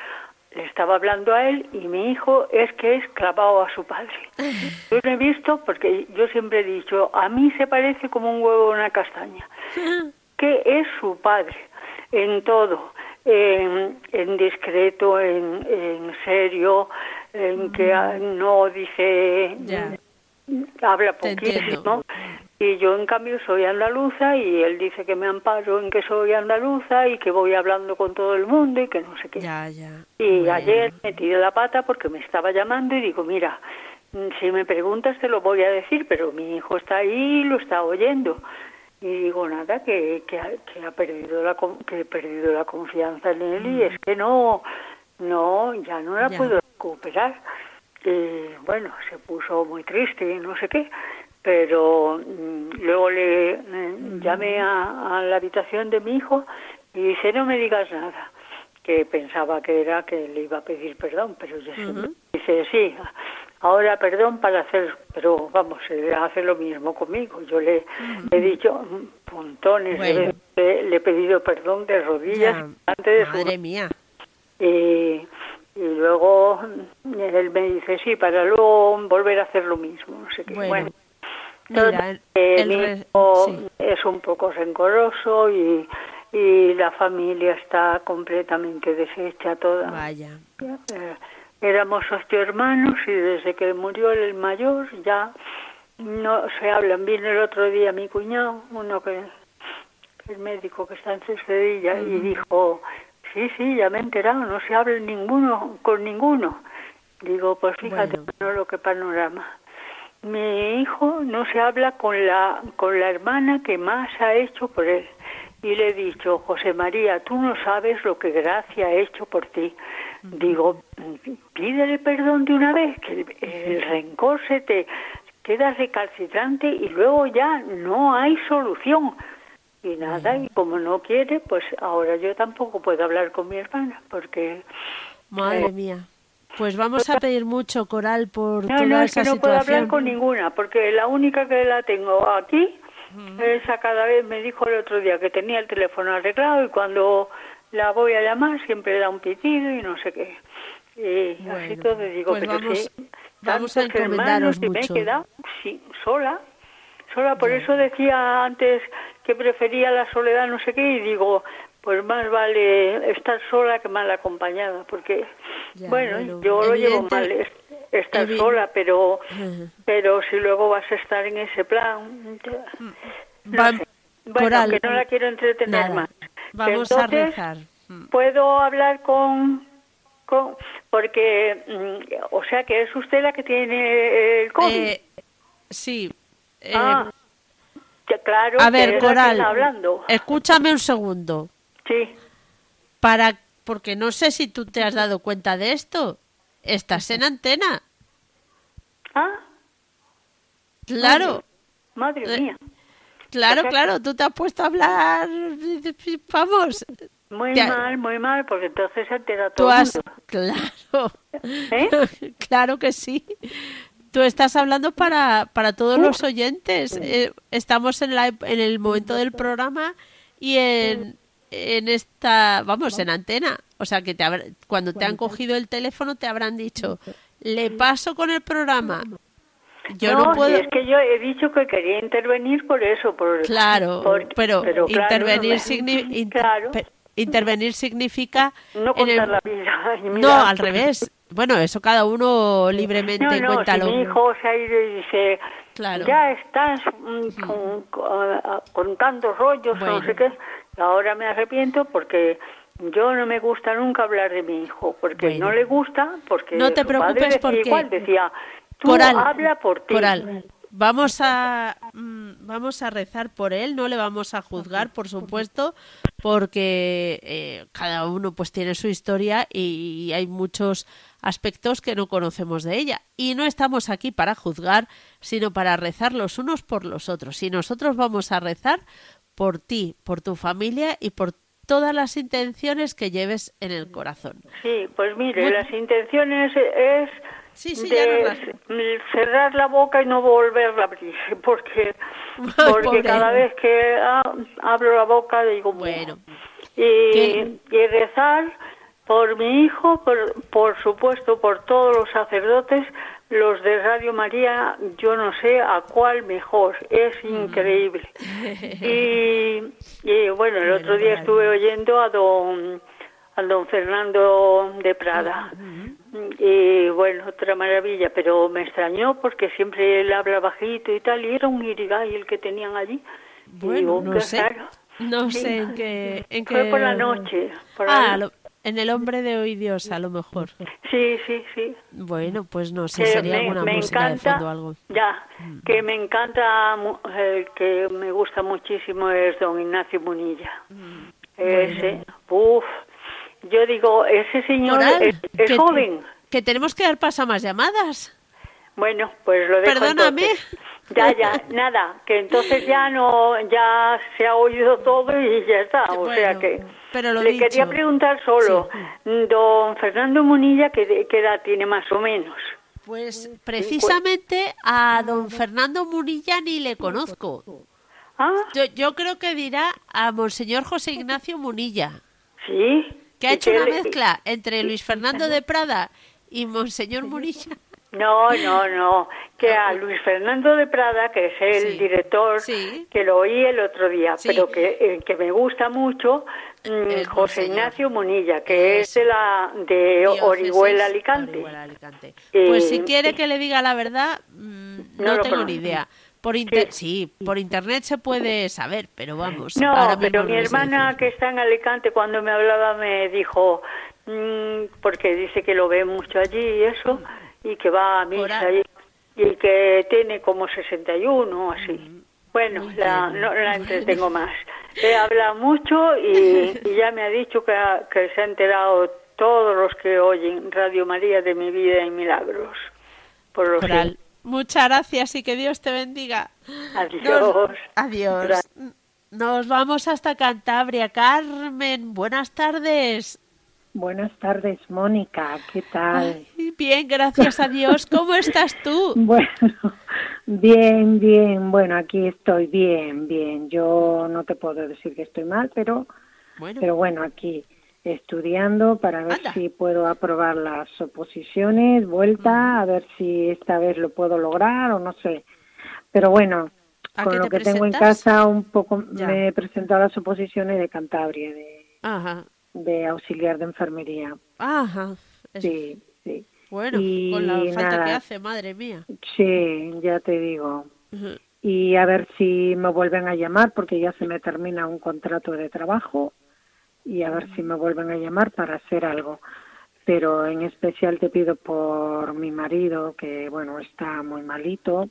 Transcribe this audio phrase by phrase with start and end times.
[0.55, 4.13] le estaba hablando a él y mi hijo es que es clavado a su padre.
[4.91, 8.43] Yo lo he visto porque yo siempre he dicho, a mí se parece como un
[8.43, 9.47] huevo a una castaña,
[10.37, 11.55] que es su padre
[12.11, 12.93] en todo,
[13.25, 16.89] en, en discreto, en, en serio,
[17.33, 19.57] en que ah, no dice
[20.81, 22.03] habla poquísimo
[22.59, 26.33] y yo en cambio soy andaluza y él dice que me amparo en que soy
[26.33, 29.41] andaluza y que voy hablando con todo el mundo y que no sé qué.
[29.41, 30.05] Ya, ya.
[30.17, 33.59] Y ayer me tiré la pata porque me estaba llamando y digo, mira,
[34.39, 37.57] si me preguntas te lo voy a decir, pero mi hijo está ahí y lo
[37.59, 38.37] está oyendo.
[39.03, 43.31] Y digo, nada, que, que, ha, que ha perdido la, que he perdido la confianza
[43.31, 44.63] en él y es que no,
[45.19, 46.37] no, ya no la Ya.
[46.37, 47.35] puedo recuperar.
[48.05, 50.89] Y bueno, se puso muy triste y no sé qué,
[51.41, 56.45] pero mm, luego le mm, llamé a, a la habitación de mi hijo
[56.93, 58.31] y dice, no me digas nada
[58.83, 62.15] que pensaba que era que le iba a pedir perdón, pero ya se Ujú.
[62.31, 62.95] dice, sí,
[63.63, 67.41] ahora perdón para hacer, pero vamos, él hace lo mismo conmigo.
[67.43, 67.83] Yo le
[68.31, 68.85] he dicho
[69.31, 70.19] montones de Bueno.
[70.27, 72.67] veces, le, le he pedido perdón de rodillas Ya.
[72.85, 73.89] antes de su Madre mía.
[74.59, 75.27] y,
[75.75, 76.61] luego
[77.03, 80.53] mm, él me dice, sí, para luego volver a hacer lo mismo, no sé qué.
[80.53, 80.91] Bueno, Bueno,
[81.69, 83.67] mira, el- el hijo sí.
[83.79, 85.87] es un poco rencoroso y,
[86.31, 89.89] y la familia está completamente deshecha toda.
[89.89, 90.37] Vaya.
[90.61, 91.15] Eh,
[91.69, 95.31] éramos ocho hermanos y desde que murió el mayor ya
[95.97, 97.05] no se hablan.
[97.05, 99.23] Vino el otro día mi cuñado, uno que,
[100.25, 102.81] que es médico que está en Cestedilla, y dijo,
[103.33, 106.61] sí, sí, ya me he enterado, no se habla ninguno con ninguno.
[107.21, 108.31] Digo, pues fíjate, Bueno.
[108.39, 109.45] no lo que panorama.
[110.23, 114.85] Mi hijo no se habla con la, con la hermana que más ha hecho por
[114.85, 115.07] él.
[115.63, 119.45] Y le he dicho, José María, tú no sabes lo que Gracia ha hecho por
[119.47, 119.73] ti.
[120.21, 120.83] Digo,
[121.53, 124.85] pídele perdón de una vez, que el, el rencor se te
[125.41, 129.15] queda recalcitrante y luego ya no hay solución.
[129.83, 134.01] Y nada, y como no quiere, pues ahora yo tampoco puedo hablar con mi hermana,
[134.09, 134.61] porque...
[135.29, 135.97] Madre Eh, mía.
[136.57, 139.53] Pues vamos a pedir mucho, Coral, por No, toda no, es esa que no puedo
[139.55, 139.75] situación.
[139.77, 142.79] hablar con ninguna, porque la única que la tengo aquí,
[143.37, 147.29] esa cada vez me dijo el otro día que tenía el teléfono arreglado y cuando
[147.71, 150.37] la voy a llamar siempre da un pitido y no sé qué.
[150.95, 153.09] Y así todo digo, pues pero vamos- sí,
[153.41, 154.93] vamos a encomendaros hermanos y me he mucho.
[154.93, 155.25] quedado
[155.63, 156.39] sí, sola,
[157.15, 158.81] sola, por eso decía antes
[159.23, 161.43] que prefería la soledad, no sé qué, y digo,
[161.81, 165.25] pues más vale estar sola que mal acompañada, porque,
[165.75, 167.47] Ya, bueno, yo lo llevo mal,
[167.93, 169.19] estar sola, pero
[169.85, 172.39] pero si luego vas a estar en ese plan,
[173.45, 173.87] no Va- sé.
[174.25, 175.93] Bueno, que no la quiero entretener nada.
[175.93, 176.09] más.
[176.53, 177.57] Vamos a rezar.
[177.89, 178.05] Mm.
[178.07, 179.67] Puedo hablar con,
[180.25, 180.55] con
[180.89, 184.73] porque, mm, o sea, que es usted la que tiene el COVID.
[184.73, 185.01] Eh,
[185.69, 186.09] sí.
[186.61, 187.11] eh, ah,
[188.23, 188.59] claro.
[188.61, 190.05] a ver, Coral, hablando.
[190.07, 191.49] escúchame un segundo.
[191.85, 192.15] Sí.
[193.01, 196.17] Para, porque no sé si tú te has dado cuenta de esto.
[196.63, 197.83] Estás en antena.
[199.13, 199.39] Ah,
[200.85, 201.43] Claro,
[201.95, 202.57] madre Eh, mía.
[203.29, 204.01] claro, claro.
[204.01, 205.29] Tú te has puesto a hablar.
[206.31, 206.85] Vamos.
[207.29, 209.95] Muy mal, muy mal, porque entonces se entera Tú todo el has.
[209.95, 210.11] mundo.
[210.25, 211.11] Claro.
[211.71, 212.33] ¿Eh?
[212.49, 213.25] claro que sí.
[214.11, 216.97] Tú estás hablando para, para todos los oyentes.
[217.01, 219.95] Eh, estamos en, la, en el momento del programa
[220.39, 221.17] y en,
[221.53, 223.57] en esta, vamos, en antena.
[223.77, 226.99] O sea que te habrá- cuando te han cogido el teléfono te habrán dicho,
[227.41, 229.03] le paso con el programa.
[229.97, 230.55] Yo no, no, puedo.
[230.57, 234.61] si es que yo he dicho que quería intervenir por eso, por Claro, por- pero,
[234.61, 236.87] claro, intervenir, no me- signi- inter- claro, pe-
[237.17, 238.53] intervenir significa...
[238.75, 239.71] no el- contar la vida.
[240.19, 241.11] No, al revés.
[241.31, 244.81] Bueno, eso cada uno libremente No, no, cuenta si lo mi hijo se ha ido
[244.81, 245.39] y dice,
[245.73, 246.05] Claro.
[246.05, 249.99] ya estás mm, con, con- con tantos rollos, Bueno.
[249.99, 250.31] no sé qué,
[250.77, 252.39] ahora me arrepiento porque
[252.79, 255.45] yo no me gusta nunca hablar de mi hijo, porque Bueno.
[255.47, 258.31] no le gusta, porque No te su padre preocupes decía porque- igual, decía,
[258.79, 259.93] tú Coral, habla por ti.
[259.93, 265.07] Coral, vamos a mm, vamos a rezar por él, no le vamos a juzgar, por
[265.07, 265.75] supuesto,
[266.21, 270.87] porque eh, cada uno pues tiene su historia y hay muchos
[271.21, 274.87] aspectos que no conocemos de ella y no estamos aquí para juzgar,
[275.19, 277.43] sino para rezar los unos por los otros.
[277.43, 278.79] Y nosotros vamos a rezar
[279.35, 281.31] por ti, por tu familia y por
[281.65, 284.41] todas las intenciones que lleves en el corazón.
[284.61, 287.09] Sí, pues mire, Muy- las intenciones es
[287.53, 288.39] Sí, sí, de las-
[289.11, 291.13] cerrar la boca y no volverla a abrir,
[291.43, 291.95] porque
[292.35, 293.03] porque pobre.
[293.03, 294.23] cada vez que ah,
[294.63, 296.17] abro la boca digo Bueno.
[296.75, 298.51] y, y rezar
[299.05, 302.85] por mi hijo, por, por supuesto por todos los sacerdotes,
[303.29, 308.07] los de Radio María, yo no sé a cuál mejor, es increíble.
[308.81, 309.63] Y,
[310.03, 312.81] y bueno, el otro día estuve oyendo a don,
[313.35, 315.51] a don Fernando de Prada.
[316.37, 321.33] Y bueno, otra maravilla, pero me extrañó porque siempre él habla bajito y tal, y
[321.35, 323.01] era un irigay el que tenían allí.
[323.47, 324.41] Y Bueno, digo, no sé.
[324.41, 324.67] raro.
[324.99, 325.39] No Sí.
[325.39, 326.25] sé en qué...
[326.29, 327.49] En Fue por la noche.
[327.75, 328.31] por Ah, lo-
[328.63, 330.49] en el hombre de hoy Dios, a lo mejor.
[330.89, 331.75] Sí, sí, sí.
[331.91, 334.73] Bueno, pues no sé, Que sería me, alguna me música de encanta, fondo o algo.
[334.89, 335.25] ya,
[335.65, 336.75] que me encanta,
[337.17, 340.51] el que me gusta muchísimo es don Ignacio Munilla.
[341.37, 342.63] Ese, uff,
[343.49, 345.99] yo digo, ese señor Coral, es, es que- joven.
[346.29, 348.17] Que tenemos que dar paso a más llamadas.
[348.75, 350.23] Bueno, pues lo dejo Perdóname.
[350.23, 350.57] entonces.
[350.95, 355.83] Ya, ya, nada, que entonces ya no, ya se ha oído todo y ya está,
[355.89, 356.63] o Bueno, sea que...
[356.93, 357.43] pero lo Le dicho.
[357.45, 358.69] quería preguntar solo,
[359.03, 362.37] don Fernando Munilla, ¿qué, ¿qué edad tiene más o menos?
[362.85, 367.43] Pues precisamente a don Fernando Murilla ni le conozco.
[368.17, 371.91] Ah, Yo, yo creo que dirá a Monseñor José Ignacio Munilla.
[372.45, 372.85] sí,
[373.19, 375.89] Que ha hecho una mezcla entre Luis Fernando de Prada
[376.29, 377.55] y Monseñor Murilla.
[377.93, 379.07] No, no, no.
[379.37, 381.77] Que a Luis Fernando de Prada, que es el Ah, Sí.
[381.79, 382.87] director, Sí.
[382.91, 384.27] que lo oí el otro día, Sí.
[384.29, 386.25] pero que, eh, que me gusta mucho,
[386.69, 387.45] mm, José.
[387.45, 391.31] Ignacio Munilla, que es la de Orihuela Alicante.
[391.31, 392.13] Orihuela, Alicante.
[392.31, 395.45] Eh, Pues si quiere que le diga la verdad, mm, no, No lo tengo conozco.
[395.45, 395.87] ni idea.
[396.21, 397.11] Por inter- sí.
[397.25, 399.57] por internet se puede saber, pero vamos.
[399.57, 403.61] No, ahora pero mi hermana que está en Alicante cuando me hablaba me dijo,
[404.05, 407.01] mm, porque dice que lo ve mucho allí y eso,
[407.43, 408.61] y que va a misa ahí.
[409.17, 412.01] y, que tiene como 61 o así.
[412.31, 414.31] Bueno, la, no la entretengo más.
[414.81, 418.89] He hablado mucho y, y ya me ha dicho que, ha- que se ha enterado
[419.15, 422.57] todos los que oyen Radio María de mi vida y milagros.
[423.33, 426.31] Por lo Coral, muchas gracias y que Dios te bendiga.
[426.75, 427.03] Adiós.
[427.35, 428.49] Nos- adiós.
[429.11, 430.89] Nos vamos hasta Cantabria.
[430.89, 433.19] Carmen, buenas tardes.
[433.73, 435.37] Buenas tardes, Mónica.
[435.51, 436.23] ¿Qué tal?
[436.37, 437.85] Ay, Bien, gracias a Dios.
[437.87, 438.93] ¿Cómo estás tú?
[438.95, 439.27] Bueno,
[440.27, 441.51] bien, bien.
[441.51, 443.49] Bueno, aquí estoy bien, bien.
[443.49, 445.87] Yo no te puedo decir que estoy mal, pero,
[446.39, 447.43] Bueno, pero bueno, aquí
[447.83, 449.33] estudiando para ver Anda.
[449.33, 454.79] si puedo aprobar las oposiciones, vuelta, a ver si esta vez lo puedo lograr o
[454.79, 455.25] no sé.
[455.91, 456.49] Pero bueno,
[456.95, 459.07] ¿A con lo que tengo en casa un poco Ya.
[459.07, 464.15] me he presentado a las oposiciones de Cantabria, de, ajá, de auxiliar de enfermería.
[464.37, 464.95] ajá.
[465.33, 466.25] Es- Sí, sí.
[466.51, 467.95] Bueno, Y con la falta que nada.
[467.97, 468.85] hace, madre mía.
[469.17, 470.65] Sí, ya te digo.
[471.41, 475.31] Y a ver si me vuelven a llamar porque ya se me termina un contrato
[475.31, 476.13] de trabajo
[476.85, 479.19] y a ver si me vuelven a llamar para hacer algo.
[479.85, 484.89] Pero en especial te pido por mi marido que, bueno, está muy malito,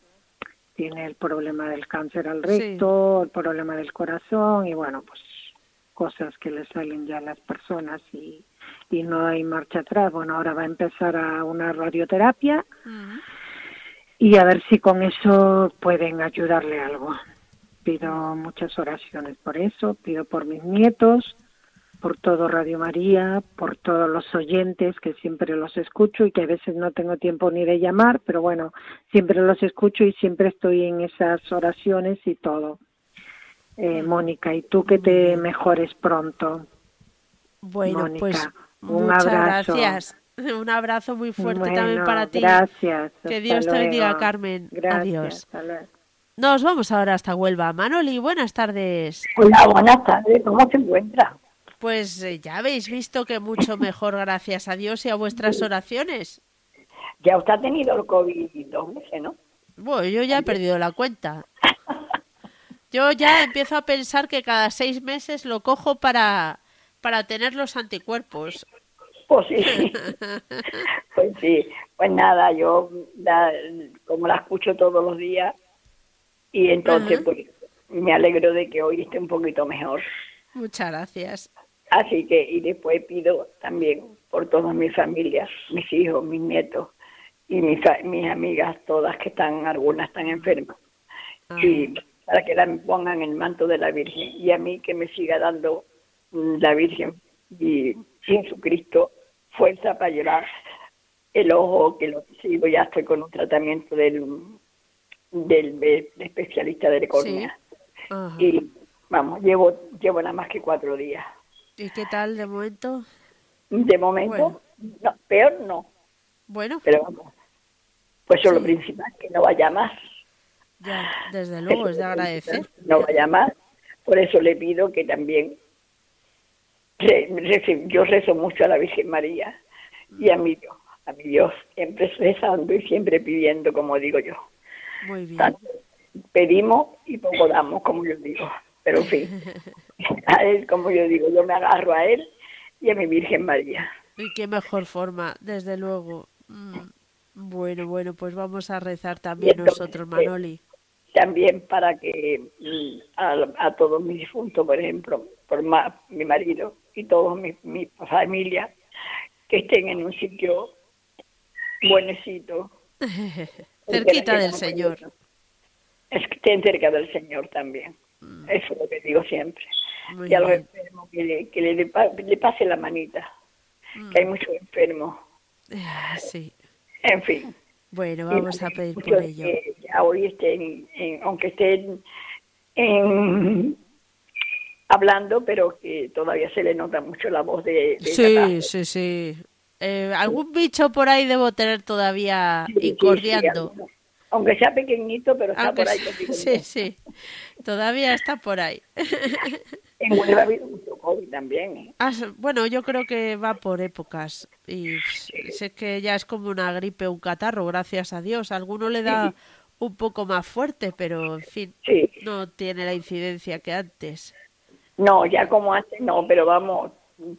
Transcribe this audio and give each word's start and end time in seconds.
tiene 0.75 1.07
el 1.07 1.15
problema 1.15 1.71
del 1.71 1.87
cáncer 1.87 2.29
al 2.29 2.43
Sí. 2.45 2.59
recto, 2.59 3.23
el 3.23 3.31
problema 3.31 3.77
del 3.77 3.93
corazón 3.93 4.67
y, 4.67 4.75
bueno, 4.75 5.03
pues 5.03 5.21
cosas 6.03 6.36
que 6.38 6.50
le 6.50 6.64
salen 6.66 7.07
ya 7.07 7.18
a 7.18 7.20
las 7.20 7.38
personas 7.42 8.03
y, 8.12 8.44
y 8.90 9.05
no 9.05 9.24
hay 9.24 9.44
marcha 9.44 9.78
atrás. 9.82 10.11
Bueno, 10.11 10.34
ahora 10.34 10.53
va 10.53 10.62
a 10.62 10.72
empezar 10.74 11.14
a 11.14 11.44
una 11.44 11.72
radioterapia 11.72 12.64
Ujú. 12.84 13.20
y 14.18 14.36
a 14.36 14.42
ver 14.42 14.61
si 14.68 14.80
con 14.80 15.00
eso 15.05 15.72
pueden 15.78 16.20
ayudarle 16.20 16.80
algo. 16.80 17.14
Pido 17.84 18.34
muchas 18.34 18.76
oraciones 18.80 19.36
por 19.44 19.57
eso, 19.57 19.94
pido 19.94 20.24
por 20.24 20.44
mis 20.44 20.64
nietos, 20.64 21.36
por 22.00 22.16
todo 22.16 22.48
Radio 22.48 22.80
María, 22.80 23.40
por 23.55 23.76
todos 23.76 24.11
los 24.11 24.26
oyentes 24.34 24.98
que 24.98 25.14
siempre 25.14 25.55
los 25.55 25.76
escucho 25.76 26.26
y 26.26 26.32
que 26.32 26.42
a 26.42 26.46
veces 26.46 26.74
no 26.74 26.90
tengo 26.90 27.16
tiempo 27.16 27.53
ni 27.53 27.64
de 27.64 27.78
llamar, 27.78 28.18
pero 28.26 28.42
bueno, 28.42 28.72
siempre 29.12 29.40
los 29.40 29.62
escucho 29.62 30.03
y 30.03 30.12
siempre 30.14 30.48
estoy 30.48 30.82
en 30.82 31.03
esas 31.03 31.40
oraciones 31.53 32.18
y 32.26 32.34
todo. 32.34 32.80
Eh, 33.77 34.03
Mónica, 34.03 34.55
y 34.55 34.62
tú 34.62 34.85
que 34.85 34.99
te 34.99 35.37
mejores 35.37 35.95
pronto. 35.95 36.66
Bueno, 37.61 38.01
Mónica, 38.01 38.18
pues 38.20 38.49
un 38.83 39.05
muchas 39.05 39.27
abrazo. 39.27 39.75
gracias. 39.75 40.16
Un 40.59 40.70
abrazo 40.70 41.14
muy 41.14 41.33
fuerte 41.33 41.70
también 41.73 42.05
para 42.05 42.27
ti. 42.27 42.41
Gracias. 42.41 43.12
Que 43.23 43.43
Dios 43.43 43.66
te 43.66 43.73
bendiga, 43.73 44.07
luego. 44.07 44.18
Carmen. 44.18 44.68
Gracias, 44.70 45.47
Adiós. 45.53 45.66
luego. 45.66 45.87
Nos 46.39 46.62
vamos 46.62 46.91
ahora 46.91 47.12
hasta 47.12 47.37
Huelva. 47.37 47.75
Manoli, 47.75 48.18
buenas 48.18 48.55
tardes. 48.55 49.25
Hola, 49.37 49.68
buenas 49.70 50.03
tardes. 50.05 50.43
¿Cómo 50.43 50.66
se 50.70 50.79
encuentra? 50.79 51.37
Pues 51.79 52.23
eh, 52.23 52.41
ya 52.41 52.57
habéis 52.57 52.89
visto 52.89 53.27
que 53.27 53.41
mucho 53.41 53.77
mejor 53.77 54.16
gracias 54.16 54.68
a 54.68 54.77
Dios 54.77 55.05
y 55.05 55.11
a 55.11 55.14
vuestras 55.14 55.61
oraciones. 55.61 56.41
Ya 57.20 57.37
usted 57.37 57.53
ha 57.53 57.61
tenido 57.61 57.95
el 57.95 58.07
COVID 58.07 58.66
dos 58.68 58.95
veces, 58.95 59.20
¿no? 59.20 59.35
Bueno, 59.77 60.09
yo 60.09 60.23
ya 60.23 60.39
he 60.39 60.43
perdido 60.43 60.79
la 60.79 60.93
cuenta. 60.93 61.45
Yo 62.93 63.11
ya 63.12 63.43
empiezo 63.45 63.76
a 63.76 63.82
pensar 63.82 64.28
que 64.28 64.43
cada 64.43 64.70
seis 64.70 65.03
meses 65.03 65.45
lo 65.45 65.61
cojo 65.61 65.97
para, 65.97 66.61
para 67.01 67.24
tener 67.26 67.55
los 67.55 67.76
anticuerpos. 67.76 68.66
Pues 69.28 69.47
sí. 69.49 69.93
pues 71.14 71.32
sí. 71.40 71.66
Pues 71.97 72.11
nada, 72.11 72.53
yo 72.53 72.90
la- 73.16 73.53
como 74.05 74.26
la 74.26 74.36
escucho 74.36 74.74
todos 74.76 75.03
los 75.05 75.16
días 75.16 75.55
y 76.53 76.68
entonces 76.70 77.18
Ajá. 77.20 77.24
pues 77.24 77.38
me 77.88 78.12
alegro 78.12 78.53
de 78.53 78.68
que 78.68 78.82
hoy 78.82 79.03
esté 79.03 79.18
un 79.18 79.28
poquito 79.28 79.64
mejor. 79.66 80.03
Muchas 80.55 80.90
gracias. 80.90 81.51
Así 81.90 82.26
que, 82.26 82.43
y 82.43 82.61
después 82.61 83.05
pido 83.05 83.49
también 83.61 84.16
por 84.30 84.49
todas 84.49 84.74
mis 84.74 84.95
familias, 84.95 85.49
mis 85.70 85.90
hijos, 85.93 86.24
mis 86.24 86.40
nietos 86.40 86.88
y 87.49 87.57
mis, 87.61 87.80
mis 88.05 88.30
amigas, 88.30 88.76
todas 88.86 89.16
que 89.18 89.28
están, 89.28 89.66
algunas 89.66 90.09
están 90.09 90.28
enfermas. 90.28 90.76
y 91.62 91.95
para 92.25 92.45
que 92.45 92.55
la 92.55 92.66
pongan 92.87 93.23
el 93.23 93.35
manto 93.35 93.66
de 93.66 93.79
la 93.79 93.91
Virgen 93.91 94.31
y 94.37 94.51
a 94.53 94.59
mí 94.59 94.81
que 94.81 94.95
me 94.95 95.09
siga 95.09 95.39
dando 95.39 95.85
mm, 96.31 96.57
la 96.59 96.75
Virgen 96.75 97.20
y 97.59 97.95
Jesucristo 98.23 99.11
fuerza 99.51 99.99
para 99.99 100.11
llevar 100.11 100.47
el 101.35 101.53
ojo 101.53 101.99
que 101.99 102.09
lo 102.09 102.25
sigo 102.41 102.66
ya 102.66 102.83
estoy 102.85 103.05
con 103.05 103.23
un 103.23 103.31
tratamiento 103.31 103.97
del 103.97 104.25
del, 105.31 105.81
del 105.81 106.09
especialista 106.18 106.91
de 106.91 107.09
córnea 107.09 107.59
Ajá. 108.11 108.37
y 108.39 108.70
vamos 109.09 109.41
llevo 109.43 109.73
llevo 110.01 110.20
nada 110.23 110.33
más 110.33 110.49
que 110.49 110.61
cuatro 110.61 110.97
días. 110.97 111.25
¿Y 111.77 111.91
qué 111.91 112.05
tal 112.11 112.37
de 112.37 112.47
momento? 112.47 113.03
de 113.70 113.97
momento 113.99 114.61
no 115.01 115.14
peor 115.27 115.61
no. 115.61 115.87
Bueno, 116.47 116.81
pero 116.85 117.03
vamos 117.03 117.33
pues 118.27 118.41
eso 118.41 118.51
es 118.51 118.55
lo 118.55 118.61
Sí. 118.61 118.75
principal 118.75 119.12
que 119.18 119.31
no 119.31 119.43
vaya 119.43 119.70
más 119.70 119.91
ya, 120.85 121.11
desde 121.33 121.62
luego, 121.62 121.89
es 121.89 121.97
de 121.97 122.05
agradecer. 122.05 122.66
no 122.85 123.01
vaya 123.01 123.26
más. 123.26 123.53
Por 124.05 124.18
eso 124.18 124.41
le 124.41 124.57
pido 124.57 124.93
que 124.93 125.05
también 125.05 125.57
yo 127.89 128.05
rezo 128.05 128.35
mucho 128.35 128.64
a 128.64 128.68
la 128.68 128.78
Virgen 128.78 129.09
María 129.09 129.59
y 130.18 130.30
a 130.30 130.37
mi 130.37 130.55
Dios, 130.57 130.76
a 131.07 131.12
mi 131.12 131.24
Dios, 131.24 131.53
siempre 131.74 132.09
rezando 132.18 132.72
y 132.72 132.83
siempre 132.83 133.20
pidiendo, 133.20 133.72
como 133.72 133.99
digo 133.99 134.18
yo. 134.18 134.35
Muy 135.07 135.26
bien. 135.26 135.39
Tanto 135.39 135.68
pedimos 136.33 136.89
y 137.07 137.18
poco 137.18 137.49
damos, 137.49 137.83
como 137.83 138.05
yo 138.05 138.16
digo. 138.16 138.51
Pero 138.85 138.99
en 138.99 139.05
fin, 139.05 139.43
a 140.26 140.43
él, 140.45 140.66
como 140.66 140.91
yo 140.91 141.07
digo, 141.09 141.28
yo 141.30 141.45
me 141.45 141.55
agarro 141.55 141.93
a 141.93 142.05
él 142.05 142.28
y 142.80 142.91
a 142.91 142.95
mi 142.95 143.07
Virgen 143.07 143.45
María. 143.45 143.89
Y 144.16 144.33
qué 144.35 144.47
mejor 144.47 144.87
forma, 144.87 145.37
desde 145.41 145.76
luego. 145.76 146.28
Mm, 146.49 146.91
Bueno, 147.35 147.87
bueno, 147.87 148.14
pues 148.14 148.35
vamos 148.35 148.70
a 148.70 148.80
rezar 148.80 149.18
también 149.18 149.53
entonces, 149.53 149.78
nosotros, 149.78 150.07
Manoli. 150.09 150.61
También 151.15 151.61
para 151.67 151.99
que 151.99 152.41
mm, 152.59 153.01
a, 153.17 153.37
a 153.59 153.77
todos 153.77 154.01
mis 154.03 154.19
difuntos, 154.21 154.67
por 154.67 154.79
ejemplo, 154.79 155.27
por 155.47 155.63
ma- 155.63 156.01
mi 156.09 156.25
marido 156.25 156.75
y 156.95 157.05
toda 157.05 157.35
mi, 157.35 157.55
mi 157.63 157.87
familia, 158.09 158.73
que 159.49 159.59
estén 159.59 159.89
en 159.89 160.05
un 160.05 160.13
sitio 160.15 160.71
buenecito. 161.83 162.71
Cerquita 163.89 164.39
del 164.39 164.53
Señor. 164.53 164.99
Es 166.11 166.27
que 166.29 166.35
estén 166.37 166.63
cerca 166.63 166.91
del 166.91 167.11
Señor 167.13 167.49
también. 167.49 167.97
Eso 168.49 168.73
es 168.75 168.79
lo 168.79 168.89
que 168.89 169.01
digo 169.01 169.23
siempre. 169.25 169.65
Mm. 170.13 170.17
Muy 170.17 170.31
y 170.31 170.35
a 170.35 170.41
los 170.41 170.49
bien. 170.51 170.61
enfermos 170.73 171.11
que 171.11 171.25
le, 171.25 171.49
que 171.49 171.61
le, 171.61 171.75
le 171.75 172.37
pase 172.37 172.65
la 172.65 172.77
manita, 172.77 173.29
que 174.13 174.21
hay 174.21 174.27
muchos 174.27 174.49
enfermos. 174.55 175.17
Ah, 175.75 176.17
Sí. 176.19 176.53
En 177.03 177.23
fin. 177.23 177.55
Bueno, 177.93 178.22
Y 178.22 178.34
vamos 178.34 178.62
a 178.62 178.70
pedir 178.70 178.95
por 178.95 179.22
ello. 179.22 179.45
que 179.45 179.74
hoy 180.01 180.26
estén, 180.26 180.88
en- 180.95 181.22
aunque 181.22 181.49
estén 181.49 182.03
en, 182.74 183.76
hablando, 184.88 185.45
pero 185.45 185.78
que 185.78 186.11
todavía 186.14 186.51
se 186.55 186.62
le 186.62 186.74
nota 186.74 187.01
mucho 187.01 187.28
la 187.30 187.43
voz 187.43 187.62
de... 187.64 187.99
de 188.01 188.07
Sí, 188.07 188.62
sí, 188.62 188.84
sí. 188.84 189.36
Eh, 189.78 190.12
algún 190.16 190.53
bicho 190.53 190.90
por 190.90 191.09
ahí 191.09 191.26
debo 191.26 191.53
tener 191.53 191.82
todavía 191.82 192.64
Sí, 192.68 192.72
sí, 192.74 192.80
sí, 192.80 192.88
incordiando. 192.88 193.61
alguno. 193.72 193.86
aunque 194.30 194.57
sea 194.57 194.72
pequeñito, 194.74 195.36
pero 195.36 195.53
está 195.53 195.64
Aunque 195.66 195.82
por 195.82 195.88
ahí. 195.90 195.99
sea- 195.99 196.07
contigo. 196.16 196.32
sí, 196.32 196.59
sí. 196.61 196.97
Todavía 197.64 198.14
está 198.14 198.36
por 198.36 198.59
ahí. 198.61 198.80
En 200.03 200.18
Huelva 200.18 200.40
ha 200.40 200.44
habido 200.44 200.66
mucho 200.66 200.96
COVID 200.98 201.28
también. 201.30 201.76
¿eh? 201.76 201.94
Ah, 201.98 202.11
bueno, 202.36 202.66
yo 202.66 202.82
creo 202.82 203.05
que 203.07 203.36
va 203.36 203.55
por 203.55 203.80
épocas 203.80 204.48
y 204.66 204.96
sé 205.50 205.70
que 205.72 206.00
ya 206.00 206.14
es 206.14 206.24
como 206.24 206.48
una 206.48 206.72
gripe, 206.72 207.07
un 207.09 207.20
catarro, 207.20 207.64
gracias 207.66 208.12
a 208.12 208.20
Dios. 208.20 208.50
A 208.53 208.57
alguno 208.57 208.88
le 208.88 209.03
da 209.03 209.32
un 209.78 209.96
poco 209.96 210.26
más 210.26 210.46
fuerte, 210.46 210.92
pero 210.96 211.34
en 211.36 211.42
fin, 211.42 211.74
Sí. 211.84 212.11
no 212.24 212.48
tiene 212.48 212.84
la 212.84 212.94
incidencia 212.94 213.59
que 213.61 213.72
antes. 213.72 214.34
No, 214.96 215.24
ya 215.26 215.48
como 215.48 215.72
antes 215.72 216.00
no, 216.00 216.26
pero 216.26 216.46
vamos, 216.46 216.92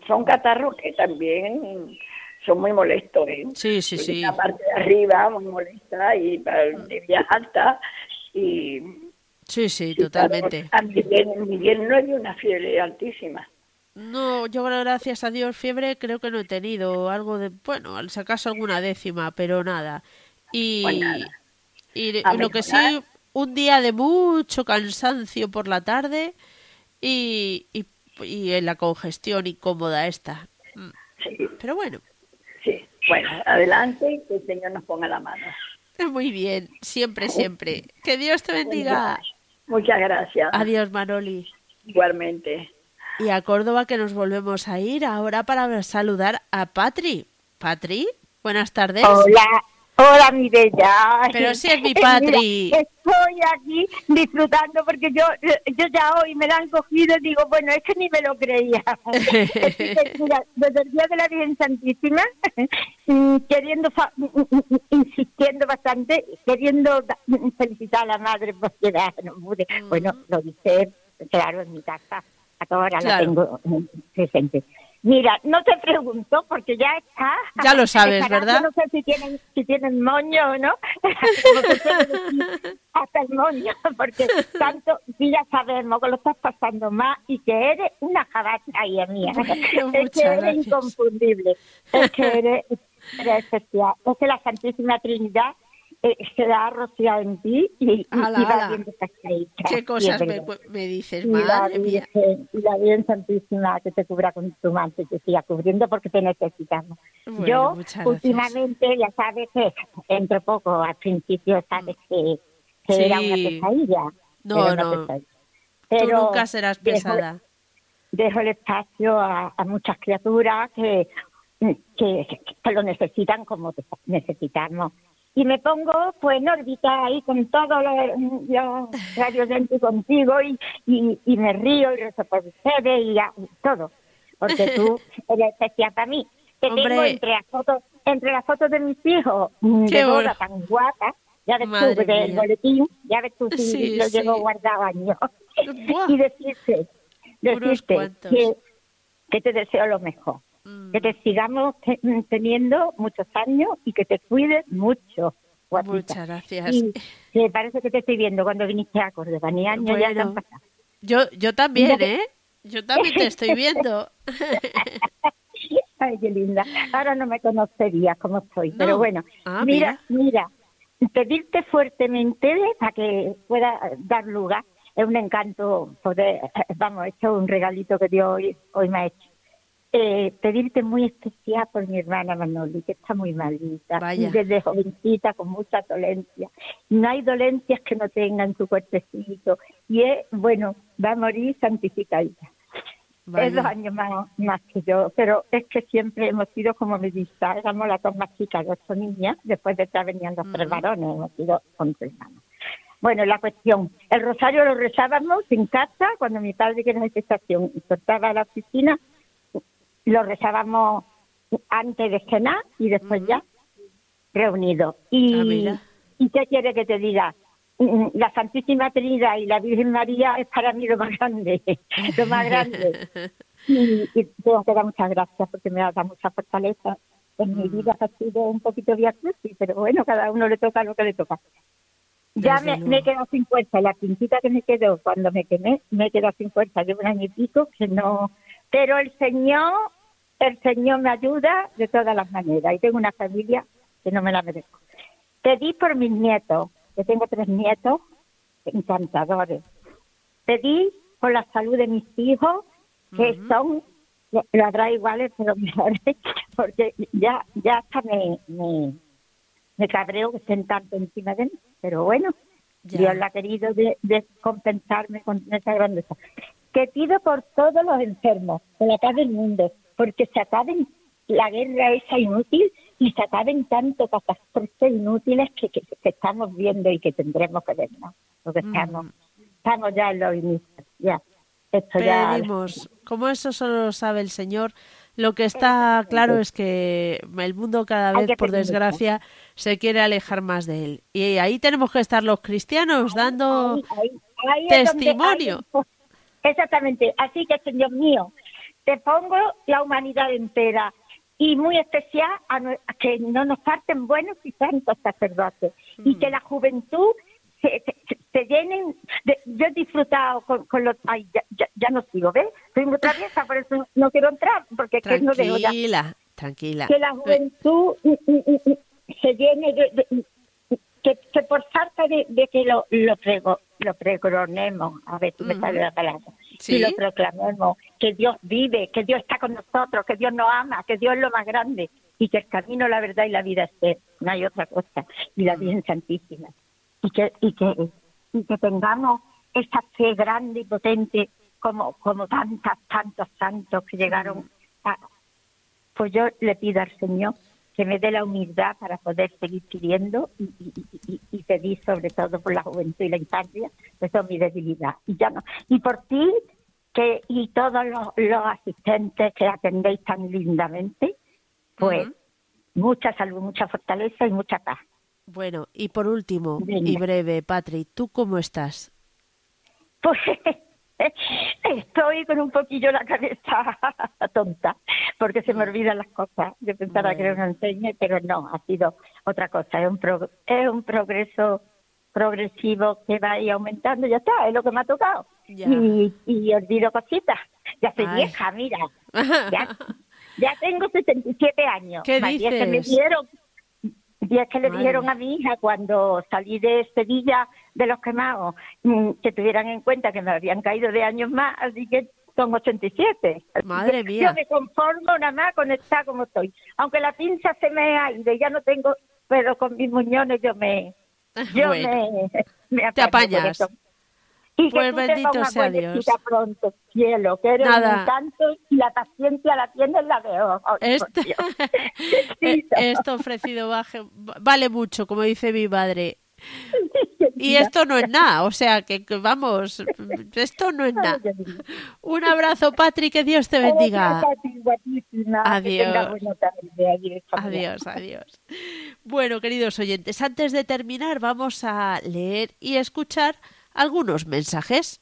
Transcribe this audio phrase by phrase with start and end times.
[0.07, 1.97] son catarros que también
[2.45, 3.27] son muy molestos.
[3.29, 3.43] ¿eh?
[3.53, 4.21] Sí, sí, sí.
[4.21, 7.79] La parte de arriba muy molesta y de vías altas
[8.33, 8.79] y
[9.53, 10.67] Sí, sí, totalmente.
[10.71, 13.47] A Miguel, Miguel no dio una fiebre altísima.
[13.93, 18.09] No, yo gracias a Dios fiebre creo que no he tenido algo de, bueno, al
[18.09, 20.03] si acaso alguna décima, pero nada.
[20.51, 21.27] Y, Pues nada.
[21.93, 26.33] y lo que sí, un día de mucho cansancio por la tarde
[27.01, 27.85] y, y,
[28.23, 30.49] y en la congestión incómoda esta.
[30.75, 30.89] Mm,
[31.23, 32.01] Sí, Pero bueno,
[32.63, 32.85] sí.
[33.07, 35.45] Bueno, adelante, que el Señor nos ponga la mano.
[36.11, 37.83] muy bien, siempre, siempre.
[38.03, 39.19] Que Dios te bendiga.
[39.67, 40.49] Muchas gracias.
[40.53, 41.47] Adiós, Manoli.
[41.85, 42.69] Igualmente.
[43.19, 47.27] Y a Córdoba que nos volvemos a ir ahora para saludar a Patri.
[47.59, 48.07] Patri,
[48.41, 49.05] buenas tardes.
[49.05, 49.45] Hola,
[49.97, 51.21] hola mi bella.
[51.31, 52.71] Pero si es mi Mira, Patri.
[52.73, 57.71] estoy aquí disfrutando porque yo yo ya hoy me la han cogido y digo, bueno,
[57.71, 58.83] es que ni me lo creía.
[60.19, 62.21] Mira, desde el día de la Virgen Santísima,
[63.07, 67.03] mm, queriendo, mm, mm, insistiendo bastante, queriendo
[67.57, 69.67] felicitar a la madre porque no pude.
[69.89, 70.91] Bueno, lo dice,
[71.31, 72.23] claro, en mi casa,
[72.69, 73.25] ahora la Claro.
[73.25, 73.83] tengo mm,
[74.15, 74.63] presente.
[75.03, 77.33] Mira, no te pregunto porque ya está.
[77.61, 78.61] Ya lo sabes, ¿verdad?
[78.61, 80.73] no sé si tienen, si tienen moño o no.
[82.93, 84.27] Hasta el moño, porque
[84.57, 89.05] tanto, sí ya sabemos que lo estás pasando más y que eres una jabacha, hija
[89.07, 89.33] mía.
[89.35, 89.53] Bueno,
[89.93, 90.67] es que eres gracias.
[90.67, 91.57] inconfundible.
[91.91, 92.65] Es que eres,
[93.19, 93.95] eres especial.
[94.05, 95.53] Es que la Santísima Trinidad
[96.05, 99.69] eh, se da rociado en ti y, y, Ala, y va viendo esas caricias.
[99.69, 102.05] ¿Qué cosas me, me dices, Y la, madre mía?
[102.13, 105.87] Virgen, y la Virgen Santísima que te cubra con tu manto y te siga cubriendo
[105.87, 106.97] porque te necesitamos.
[107.25, 109.73] Bueno, Yo, últimamente, ya sabes que
[110.09, 112.37] entre poco, al principio, sabes que,
[112.85, 113.03] que Sí.
[113.03, 114.03] era una pesadilla.
[114.43, 114.91] No, una no.
[114.91, 115.25] pesadilla.
[115.27, 117.39] Tú Pero nunca serás pesada.
[118.11, 121.07] Dejo el espacio a, a muchas criaturas que,
[121.97, 122.27] que,
[122.61, 123.73] que lo necesitan como
[124.05, 124.91] necesitamos.
[125.35, 130.59] Y me pongo pues en órbita ahí con todos los, los radios dentro contigo y,
[130.85, 133.91] y, y me río y rezo por ustedes y ya, todo.
[134.37, 136.27] Porque tú eres especial para mí.
[136.59, 140.35] Te tengo entre las fotos, entre las fotos de mis hijos mm, Qué de boda
[140.35, 141.15] tan guapas,
[141.45, 142.41] ya ves Madre tú del mía.
[142.41, 144.17] boletín, ya ves tú si Sí, lo sí.
[144.21, 145.17] llevo guardado años.
[146.07, 146.87] Y decirte,
[147.41, 148.11] decirte
[149.29, 150.37] que te deseo lo mejor.
[150.65, 150.91] Mm.
[150.91, 151.99] Que te sigamos te-
[152.29, 155.35] teniendo muchos años y que te cuides mucho.
[155.69, 155.93] guapita.
[155.93, 156.73] Muchas gracias.
[156.73, 156.93] Y
[157.33, 160.33] que parece que te estoy viendo cuando viniste a Córdoba, ni años ya te han
[160.33, 160.61] pasado.
[161.01, 162.19] Yo, yo también, Mira ¿eh?
[162.63, 164.09] Yo también te estoy viendo.
[165.99, 166.63] Ay, qué linda.
[166.91, 168.77] Ahora no me conocerías cómo estoy, No.
[168.77, 169.23] pero bueno.
[169.45, 170.49] Ah, mira, mira,
[171.13, 174.63] pedirte fuertemente para que pueda dar lugar.
[174.95, 176.39] Es un encanto poder,
[176.75, 179.29] vamos, esto es un regalito que Dios hoy, hoy me ha hecho.
[179.95, 184.31] Eh, pedirte muy especial por mi hermana Manoli, que está muy malita, Vaya.
[184.31, 186.49] desde jovencita, con mucha dolencia.
[186.89, 189.59] No hay dolencias que no tenga en su cuerpecito.
[189.87, 192.47] Y es, bueno, va a morir santificadita.
[192.47, 193.69] Es dos Vaya.
[193.69, 198.01] años más, más que yo, pero es que siempre hemos sido como medistas, éramos las
[198.01, 200.75] dos más chicas, las ocho niñas, después detrás venían los tres Ujú.
[200.75, 202.41] varones, hemos sido once hermanos.
[202.99, 207.11] Bueno, la cuestión, el rosario lo rezábamos en casa, cuando mi padre, que era de
[207.13, 208.97] estación, soltaba a la oficina,
[210.05, 211.05] lo rezábamos
[211.69, 213.43] antes de cenar y después ya
[214.33, 214.95] reunidos.
[214.99, 215.81] Ah, Y, mira.
[216.17, 217.35] ¿Y qué quiere que te diga?
[217.79, 221.61] Mm, La Santísima Trinidad y la Virgen María es para mí lo más grande,
[222.17, 223.09] lo más grande.
[223.65, 226.97] Y, y tengo que dar muchas gracias porque me ha dado mucha fortaleza.
[227.37, 227.77] En mi Mm.
[227.77, 231.13] vida ha sido un poquito crucis, pero bueno, cada uno le toca lo que le
[231.13, 231.39] toca.
[232.35, 233.79] Ya me, me he quedado sin fuerza.
[233.79, 236.83] La pincita que me quedó cuando me quemé, me he quedado sin fuerza.
[236.83, 238.31] Llevo un año y pico que no.
[238.73, 239.91] Pero el Señor,
[240.39, 242.73] el Señor me ayuda de todas las maneras.
[242.73, 243.67] Y tengo una familia
[244.03, 244.79] que no me la merezco.
[245.43, 248.01] Pedí por mis nietos, que tengo tres nietos
[248.65, 249.61] encantadores.
[250.45, 252.65] Pedí por la salud de mis hijos,
[253.15, 253.83] que son,
[254.31, 255.99] lo, lo habrá iguales, pero mejores,
[256.55, 258.93] porque ya, ya hasta me, me,
[259.77, 261.51] me cabreo que estén tanto encima de mí.
[261.79, 262.31] Pero bueno,
[262.85, 262.97] Ya.
[262.97, 266.15] Dios la ha querido de, de compensarme con esa grandeza.
[266.73, 270.87] Que pido por todos los enfermos, por la paz del mundo, porque se acaben
[271.27, 276.99] la guerra esa inútil y se acaben tanto catástrofes inútiles que, que, estamos viendo y
[276.99, 278.13] que tendremos que ver, ¿no?
[278.43, 278.75] Porque mm.
[278.75, 279.05] estamos,
[279.57, 281.21] estamos ya en los inicios, ya.
[281.71, 284.73] Esto Pedimos, como eso solo lo sabe el Señor,
[285.15, 289.21] lo que está claro es que el mundo cada vez, por desgracia,
[289.55, 291.03] se quiere alejar más de él.
[291.13, 293.81] Y ahí tenemos que estar los cristianos dando
[294.69, 295.61] testimonio.
[296.43, 297.13] Exactamente.
[297.17, 298.33] Así que, Señor mío,
[298.83, 299.37] te pongo
[299.67, 300.93] la humanidad entera
[301.37, 302.59] y muy especial a,
[302.99, 306.31] que no nos falten buenos y santos sacerdotes y que mm.
[306.31, 307.13] la juventud
[308.31, 308.95] se, llenen.
[309.45, 310.95] yo he disfrutado con, los.
[311.05, 312.47] Ay, ya, no sigo, ¿ves?
[312.73, 315.69] Soy muy traviesa, por eso no quiero entrar, porque es que no dejo ya.
[315.69, 316.87] Tranquila, tranquila.
[316.87, 317.95] Que la juventud
[319.21, 320.25] se llene de.
[321.03, 325.55] que, que, por falta de, que lo, lo, prego, lo pregronemos, a ver, tú me
[325.55, 326.25] sale la palabra,
[326.59, 326.75] ¿Sí?
[326.75, 330.83] y lo proclamemos, que Dios vive, que Dios está con nosotros, que Dios nos ama,
[330.87, 333.69] que Dios es lo más grande, y que el camino, la verdad y la vida
[333.81, 335.05] es no hay otra cosa,
[335.35, 336.49] y la Virgen Santísima.
[337.01, 337.89] Y que, y que,
[338.31, 339.21] y que tengamos
[339.53, 341.29] esa fe grande y potente
[341.59, 344.49] como, como tantas, tantos santos que llegaron
[344.83, 344.97] a...
[345.93, 347.35] Pues yo le pido al Señor
[347.73, 352.39] que me dé la humildad para poder seguir pidiendo y, y, y, pedir sobre todo
[352.39, 354.95] por la juventud y la infancia, eso es mi debilidad.
[355.07, 355.43] Y ya no.
[355.69, 356.31] Y por ti
[356.93, 361.17] que y todos los, los asistentes que atendéis tan lindamente,
[361.75, 362.07] pues
[362.75, 364.79] mucha salud, mucha fortaleza y mucha paz.
[365.25, 368.91] Bueno, y por último, y breve, Patri, ¿tú cómo estás?
[370.01, 370.19] Pues
[371.63, 373.77] estoy con un poquillo la cabeza
[374.33, 374.77] tonta,
[375.17, 376.53] porque se me olvidan las cosas.
[376.59, 378.95] Yo pensaba que era una enseñe, pero no, ha sido
[379.25, 379.81] otra cosa.
[379.81, 379.99] Es un,
[380.45, 381.61] es un progreso
[382.11, 385.25] progresivo que va ahí aumentando, ya está, es lo que me ha tocado.
[385.47, 387.39] Y, y olvido cositas.
[387.81, 388.77] Ya soy vieja, mira.
[389.51, 389.67] Ya,
[390.37, 392.03] ya tengo 67 años.
[392.05, 392.53] ¿Qué dices?
[392.53, 393.27] Que me dieron
[394.29, 398.55] y es que le dijeron a mi hija cuando salí de Sevilla de los quemados
[398.83, 402.53] mm, que tuvieran en cuenta que me habían caído de años más, así que son
[402.53, 403.43] 87.
[403.63, 404.29] Madre mía.
[404.29, 406.53] Yo me conformo nada más con estar como estoy.
[406.77, 408.95] Aunque la pinza se me ha ido, ya no tengo,
[409.27, 410.93] pero con mis muñones yo me,
[411.53, 412.29] yo me,
[412.69, 413.59] me Te apañas.
[414.55, 416.05] Y pues bendito sea Dios.
[416.23, 417.95] pronto, cielo, que eres Nada.
[417.95, 420.61] un encanto y la paciencia la tienes la veo.
[420.79, 421.21] esto,
[422.41, 423.71] eh, esto ofrecido
[424.41, 426.19] vale mucho, como dice mi madre.
[427.35, 429.83] Y esto no es nada, o sea que, vamos,
[430.35, 431.19] esto no es nada.
[432.01, 434.21] Un abrazo, Patri, que Dios te bendiga.
[435.43, 436.07] Adiós.
[437.31, 438.41] Adiós, adiós.
[439.03, 443.35] Bueno, queridos oyentes, antes de terminar, vamos a leer y escuchar
[443.73, 445.01] algunos mensajes.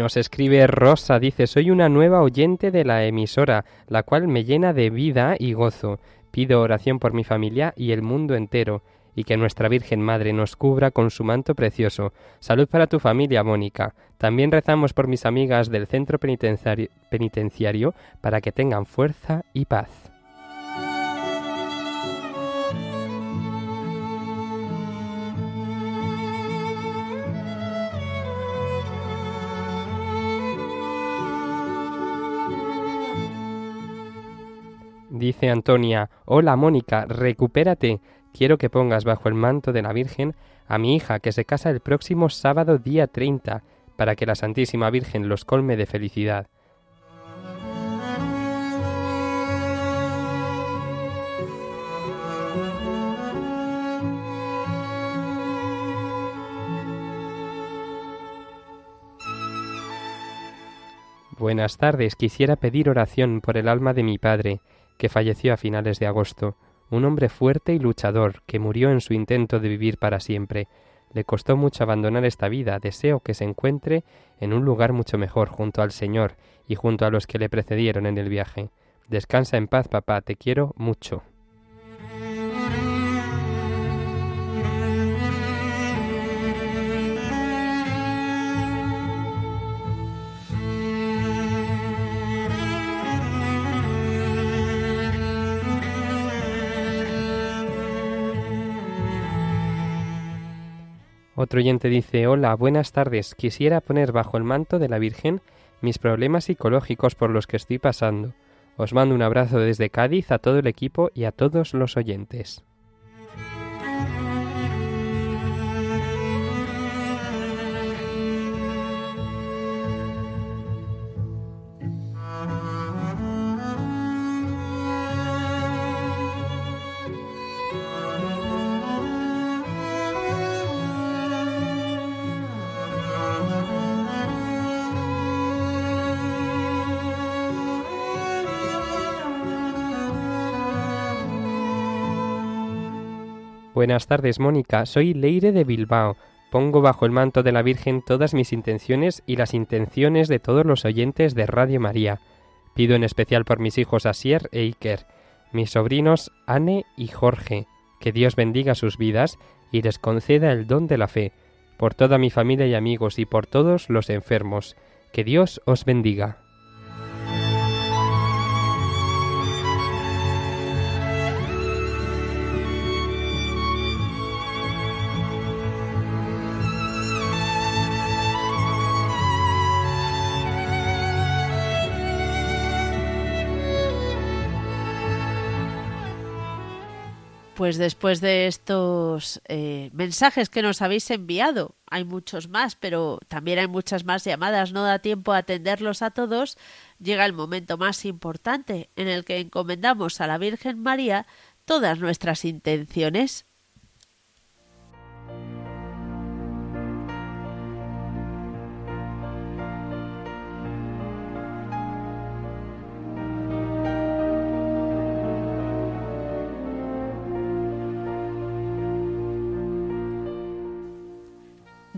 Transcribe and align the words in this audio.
Nos 0.00 0.16
escribe 0.16 0.66
Rosa, 0.66 1.18
dice, 1.18 1.46
soy 1.46 1.70
una 1.70 1.90
nueva 1.90 2.22
oyente 2.22 2.70
de 2.70 2.86
la 2.86 3.04
emisora, 3.04 3.66
la 3.86 4.02
cual 4.02 4.28
me 4.28 4.44
llena 4.44 4.72
de 4.72 4.88
vida 4.88 5.36
y 5.38 5.52
gozo. 5.52 6.00
Pido 6.30 6.62
oración 6.62 6.98
por 6.98 7.12
mi 7.12 7.22
familia 7.22 7.74
y 7.76 7.92
el 7.92 8.00
mundo 8.00 8.34
entero, 8.34 8.82
y 9.14 9.24
que 9.24 9.36
nuestra 9.36 9.68
Virgen 9.68 10.00
Madre 10.00 10.32
nos 10.32 10.56
cubra 10.56 10.90
con 10.90 11.10
su 11.10 11.22
manto 11.22 11.54
precioso. 11.54 12.14
Salud 12.38 12.66
para 12.66 12.86
tu 12.86 12.98
familia, 12.98 13.44
Mónica. 13.44 13.94
También 14.16 14.50
rezamos 14.50 14.94
por 14.94 15.06
mis 15.06 15.26
amigas 15.26 15.68
del 15.68 15.86
centro 15.86 16.18
penitenciario, 16.18 16.88
penitenciario 17.10 17.94
para 18.22 18.40
que 18.40 18.52
tengan 18.52 18.86
fuerza 18.86 19.42
y 19.52 19.66
paz. 19.66 20.09
Dice 35.20 35.50
Antonia, 35.50 36.08
Hola 36.24 36.56
Mónica, 36.56 37.04
recupérate. 37.04 38.00
Quiero 38.32 38.56
que 38.56 38.70
pongas 38.70 39.04
bajo 39.04 39.28
el 39.28 39.34
manto 39.34 39.70
de 39.70 39.82
la 39.82 39.92
Virgen 39.92 40.34
a 40.66 40.78
mi 40.78 40.96
hija 40.96 41.20
que 41.20 41.32
se 41.32 41.44
casa 41.44 41.68
el 41.68 41.80
próximo 41.80 42.30
sábado 42.30 42.78
día 42.78 43.06
30, 43.06 43.62
para 43.96 44.16
que 44.16 44.24
la 44.24 44.34
Santísima 44.34 44.88
Virgen 44.88 45.28
los 45.28 45.44
colme 45.44 45.76
de 45.76 45.84
felicidad. 45.84 46.46
Buenas 61.36 61.76
tardes, 61.76 62.16
quisiera 62.16 62.56
pedir 62.56 62.88
oración 62.88 63.42
por 63.42 63.58
el 63.58 63.68
alma 63.68 63.92
de 63.92 64.02
mi 64.02 64.16
padre, 64.16 64.60
que 65.00 65.08
falleció 65.08 65.54
a 65.54 65.56
finales 65.56 65.98
de 65.98 66.06
agosto, 66.06 66.56
un 66.90 67.06
hombre 67.06 67.30
fuerte 67.30 67.72
y 67.72 67.78
luchador 67.78 68.42
que 68.44 68.58
murió 68.58 68.90
en 68.90 69.00
su 69.00 69.14
intento 69.14 69.58
de 69.58 69.70
vivir 69.70 69.96
para 69.96 70.20
siempre. 70.20 70.68
Le 71.14 71.24
costó 71.24 71.56
mucho 71.56 71.82
abandonar 71.82 72.26
esta 72.26 72.50
vida, 72.50 72.78
deseo 72.78 73.20
que 73.20 73.32
se 73.32 73.44
encuentre 73.44 74.04
en 74.40 74.52
un 74.52 74.66
lugar 74.66 74.92
mucho 74.92 75.16
mejor 75.16 75.48
junto 75.48 75.80
al 75.80 75.90
Señor 75.90 76.36
y 76.68 76.74
junto 76.74 77.06
a 77.06 77.10
los 77.10 77.26
que 77.26 77.38
le 77.38 77.48
precedieron 77.48 78.04
en 78.04 78.18
el 78.18 78.28
viaje. 78.28 78.68
Descansa 79.08 79.56
en 79.56 79.68
paz, 79.68 79.88
papá, 79.88 80.20
te 80.20 80.36
quiero 80.36 80.74
mucho. 80.76 81.22
Otro 101.42 101.58
oyente 101.58 101.88
dice, 101.88 102.26
hola, 102.26 102.54
buenas 102.54 102.92
tardes. 102.92 103.34
Quisiera 103.34 103.80
poner 103.80 104.12
bajo 104.12 104.36
el 104.36 104.44
manto 104.44 104.78
de 104.78 104.90
la 104.90 104.98
Virgen 104.98 105.40
mis 105.80 105.96
problemas 105.96 106.44
psicológicos 106.44 107.14
por 107.14 107.30
los 107.30 107.46
que 107.46 107.56
estoy 107.56 107.78
pasando. 107.78 108.34
Os 108.76 108.92
mando 108.92 109.14
un 109.14 109.22
abrazo 109.22 109.58
desde 109.58 109.88
Cádiz 109.88 110.32
a 110.32 110.38
todo 110.38 110.58
el 110.58 110.66
equipo 110.66 111.10
y 111.14 111.24
a 111.24 111.32
todos 111.32 111.72
los 111.72 111.96
oyentes. 111.96 112.62
Buenas 143.80 144.06
tardes, 144.06 144.40
Mónica. 144.40 144.84
Soy 144.84 145.14
Leire 145.14 145.52
de 145.52 145.64
Bilbao. 145.64 146.18
Pongo 146.50 146.82
bajo 146.82 147.06
el 147.06 147.12
manto 147.12 147.42
de 147.42 147.50
la 147.50 147.62
Virgen 147.62 148.02
todas 148.02 148.34
mis 148.34 148.52
intenciones 148.52 149.22
y 149.24 149.36
las 149.36 149.54
intenciones 149.54 150.28
de 150.28 150.38
todos 150.38 150.66
los 150.66 150.84
oyentes 150.84 151.34
de 151.34 151.46
Radio 151.46 151.80
María. 151.80 152.20
Pido 152.74 152.94
en 152.94 153.04
especial 153.04 153.46
por 153.46 153.58
mis 153.58 153.78
hijos 153.78 154.04
Asier 154.04 154.50
e 154.52 154.60
Iker, 154.64 155.06
mis 155.50 155.70
sobrinos 155.70 156.30
Anne 156.46 156.84
y 156.94 157.08
Jorge, 157.08 157.66
que 158.00 158.12
Dios 158.12 158.36
bendiga 158.36 158.74
sus 158.74 158.98
vidas 158.98 159.38
y 159.72 159.80
les 159.80 159.98
conceda 159.98 160.52
el 160.52 160.66
don 160.66 160.86
de 160.86 160.98
la 160.98 161.08
fe, 161.08 161.32
por 161.78 161.94
toda 161.94 162.18
mi 162.18 162.28
familia 162.28 162.66
y 162.66 162.74
amigos 162.74 163.18
y 163.18 163.24
por 163.24 163.46
todos 163.46 163.88
los 163.88 164.10
enfermos. 164.10 164.76
Que 165.10 165.24
Dios 165.24 165.62
os 165.64 165.86
bendiga. 165.86 166.49
Pues 187.60 187.76
después 187.76 188.22
de 188.22 188.46
estos 188.46 189.42
eh, 189.46 189.90
mensajes 189.92 190.48
que 190.48 190.62
nos 190.62 190.80
habéis 190.80 191.10
enviado, 191.10 191.76
hay 191.90 192.04
muchos 192.04 192.48
más, 192.48 192.74
pero 192.74 193.18
también 193.28 193.58
hay 193.58 193.68
muchas 193.68 194.06
más 194.06 194.24
llamadas, 194.24 194.72
no 194.72 194.82
da 194.82 195.00
tiempo 195.00 195.34
a 195.34 195.36
atenderlos 195.36 196.00
a 196.00 196.10
todos, 196.10 196.56
llega 197.00 197.26
el 197.26 197.34
momento 197.34 197.76
más 197.76 198.06
importante 198.06 198.88
en 198.96 199.08
el 199.08 199.26
que 199.26 199.40
encomendamos 199.40 200.22
a 200.22 200.26
la 200.26 200.38
Virgen 200.38 200.82
María 200.82 201.26
todas 201.66 201.98
nuestras 201.98 202.46
intenciones. 202.46 203.44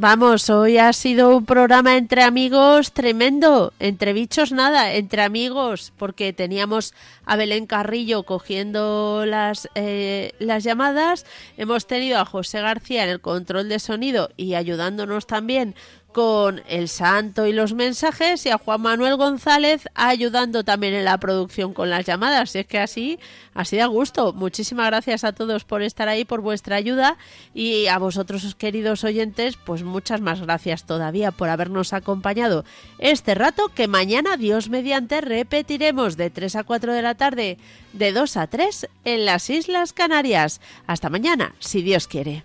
Vamos, 0.00 0.48
hoy 0.48 0.78
ha 0.78 0.92
sido 0.92 1.36
un 1.36 1.44
programa 1.44 1.96
entre 1.96 2.22
amigos 2.22 2.92
tremendo, 2.92 3.72
entre 3.80 4.12
bichos 4.12 4.52
nada, 4.52 4.92
entre 4.92 5.22
amigos, 5.22 5.92
porque 5.96 6.32
teníamos 6.32 6.94
a 7.26 7.34
Belén 7.34 7.66
Carrillo 7.66 8.22
cogiendo 8.22 9.24
las, 9.26 9.68
eh, 9.74 10.34
las 10.38 10.62
llamadas, 10.62 11.26
hemos 11.56 11.88
tenido 11.88 12.20
a 12.20 12.24
José 12.24 12.60
García 12.60 13.02
en 13.02 13.10
el 13.10 13.20
control 13.20 13.68
de 13.68 13.80
sonido 13.80 14.30
y 14.36 14.54
ayudándonos 14.54 15.26
también 15.26 15.74
con 16.18 16.64
el 16.68 16.88
santo 16.88 17.46
y 17.46 17.52
los 17.52 17.74
mensajes 17.74 18.44
y 18.44 18.50
a 18.50 18.58
Juan 18.58 18.80
Manuel 18.80 19.14
González 19.14 19.88
ayudando 19.94 20.64
también 20.64 20.94
en 20.94 21.04
la 21.04 21.18
producción 21.18 21.72
con 21.72 21.90
las 21.90 22.06
llamadas. 22.06 22.56
Y 22.56 22.58
es 22.58 22.66
que 22.66 22.80
así, 22.80 23.20
así 23.54 23.76
da 23.76 23.86
gusto. 23.86 24.32
Muchísimas 24.32 24.88
gracias 24.88 25.22
a 25.22 25.32
todos 25.32 25.62
por 25.62 25.80
estar 25.80 26.08
ahí, 26.08 26.24
por 26.24 26.40
vuestra 26.40 26.74
ayuda 26.74 27.18
y 27.54 27.86
a 27.86 27.98
vosotros, 27.98 28.52
queridos 28.56 29.04
oyentes, 29.04 29.56
pues 29.64 29.84
muchas 29.84 30.20
más 30.20 30.40
gracias 30.40 30.86
todavía 30.86 31.30
por 31.30 31.50
habernos 31.50 31.92
acompañado 31.92 32.64
este 32.98 33.36
rato 33.36 33.68
que 33.72 33.86
mañana, 33.86 34.36
Dios 34.36 34.70
mediante, 34.70 35.20
repetiremos 35.20 36.16
de 36.16 36.30
3 36.30 36.56
a 36.56 36.64
4 36.64 36.94
de 36.94 37.02
la 37.02 37.14
tarde, 37.14 37.58
de 37.92 38.10
2 38.10 38.36
a 38.38 38.48
3 38.48 38.88
en 39.04 39.24
las 39.24 39.48
Islas 39.50 39.92
Canarias. 39.92 40.60
Hasta 40.88 41.10
mañana, 41.10 41.54
si 41.60 41.82
Dios 41.82 42.08
quiere. 42.08 42.44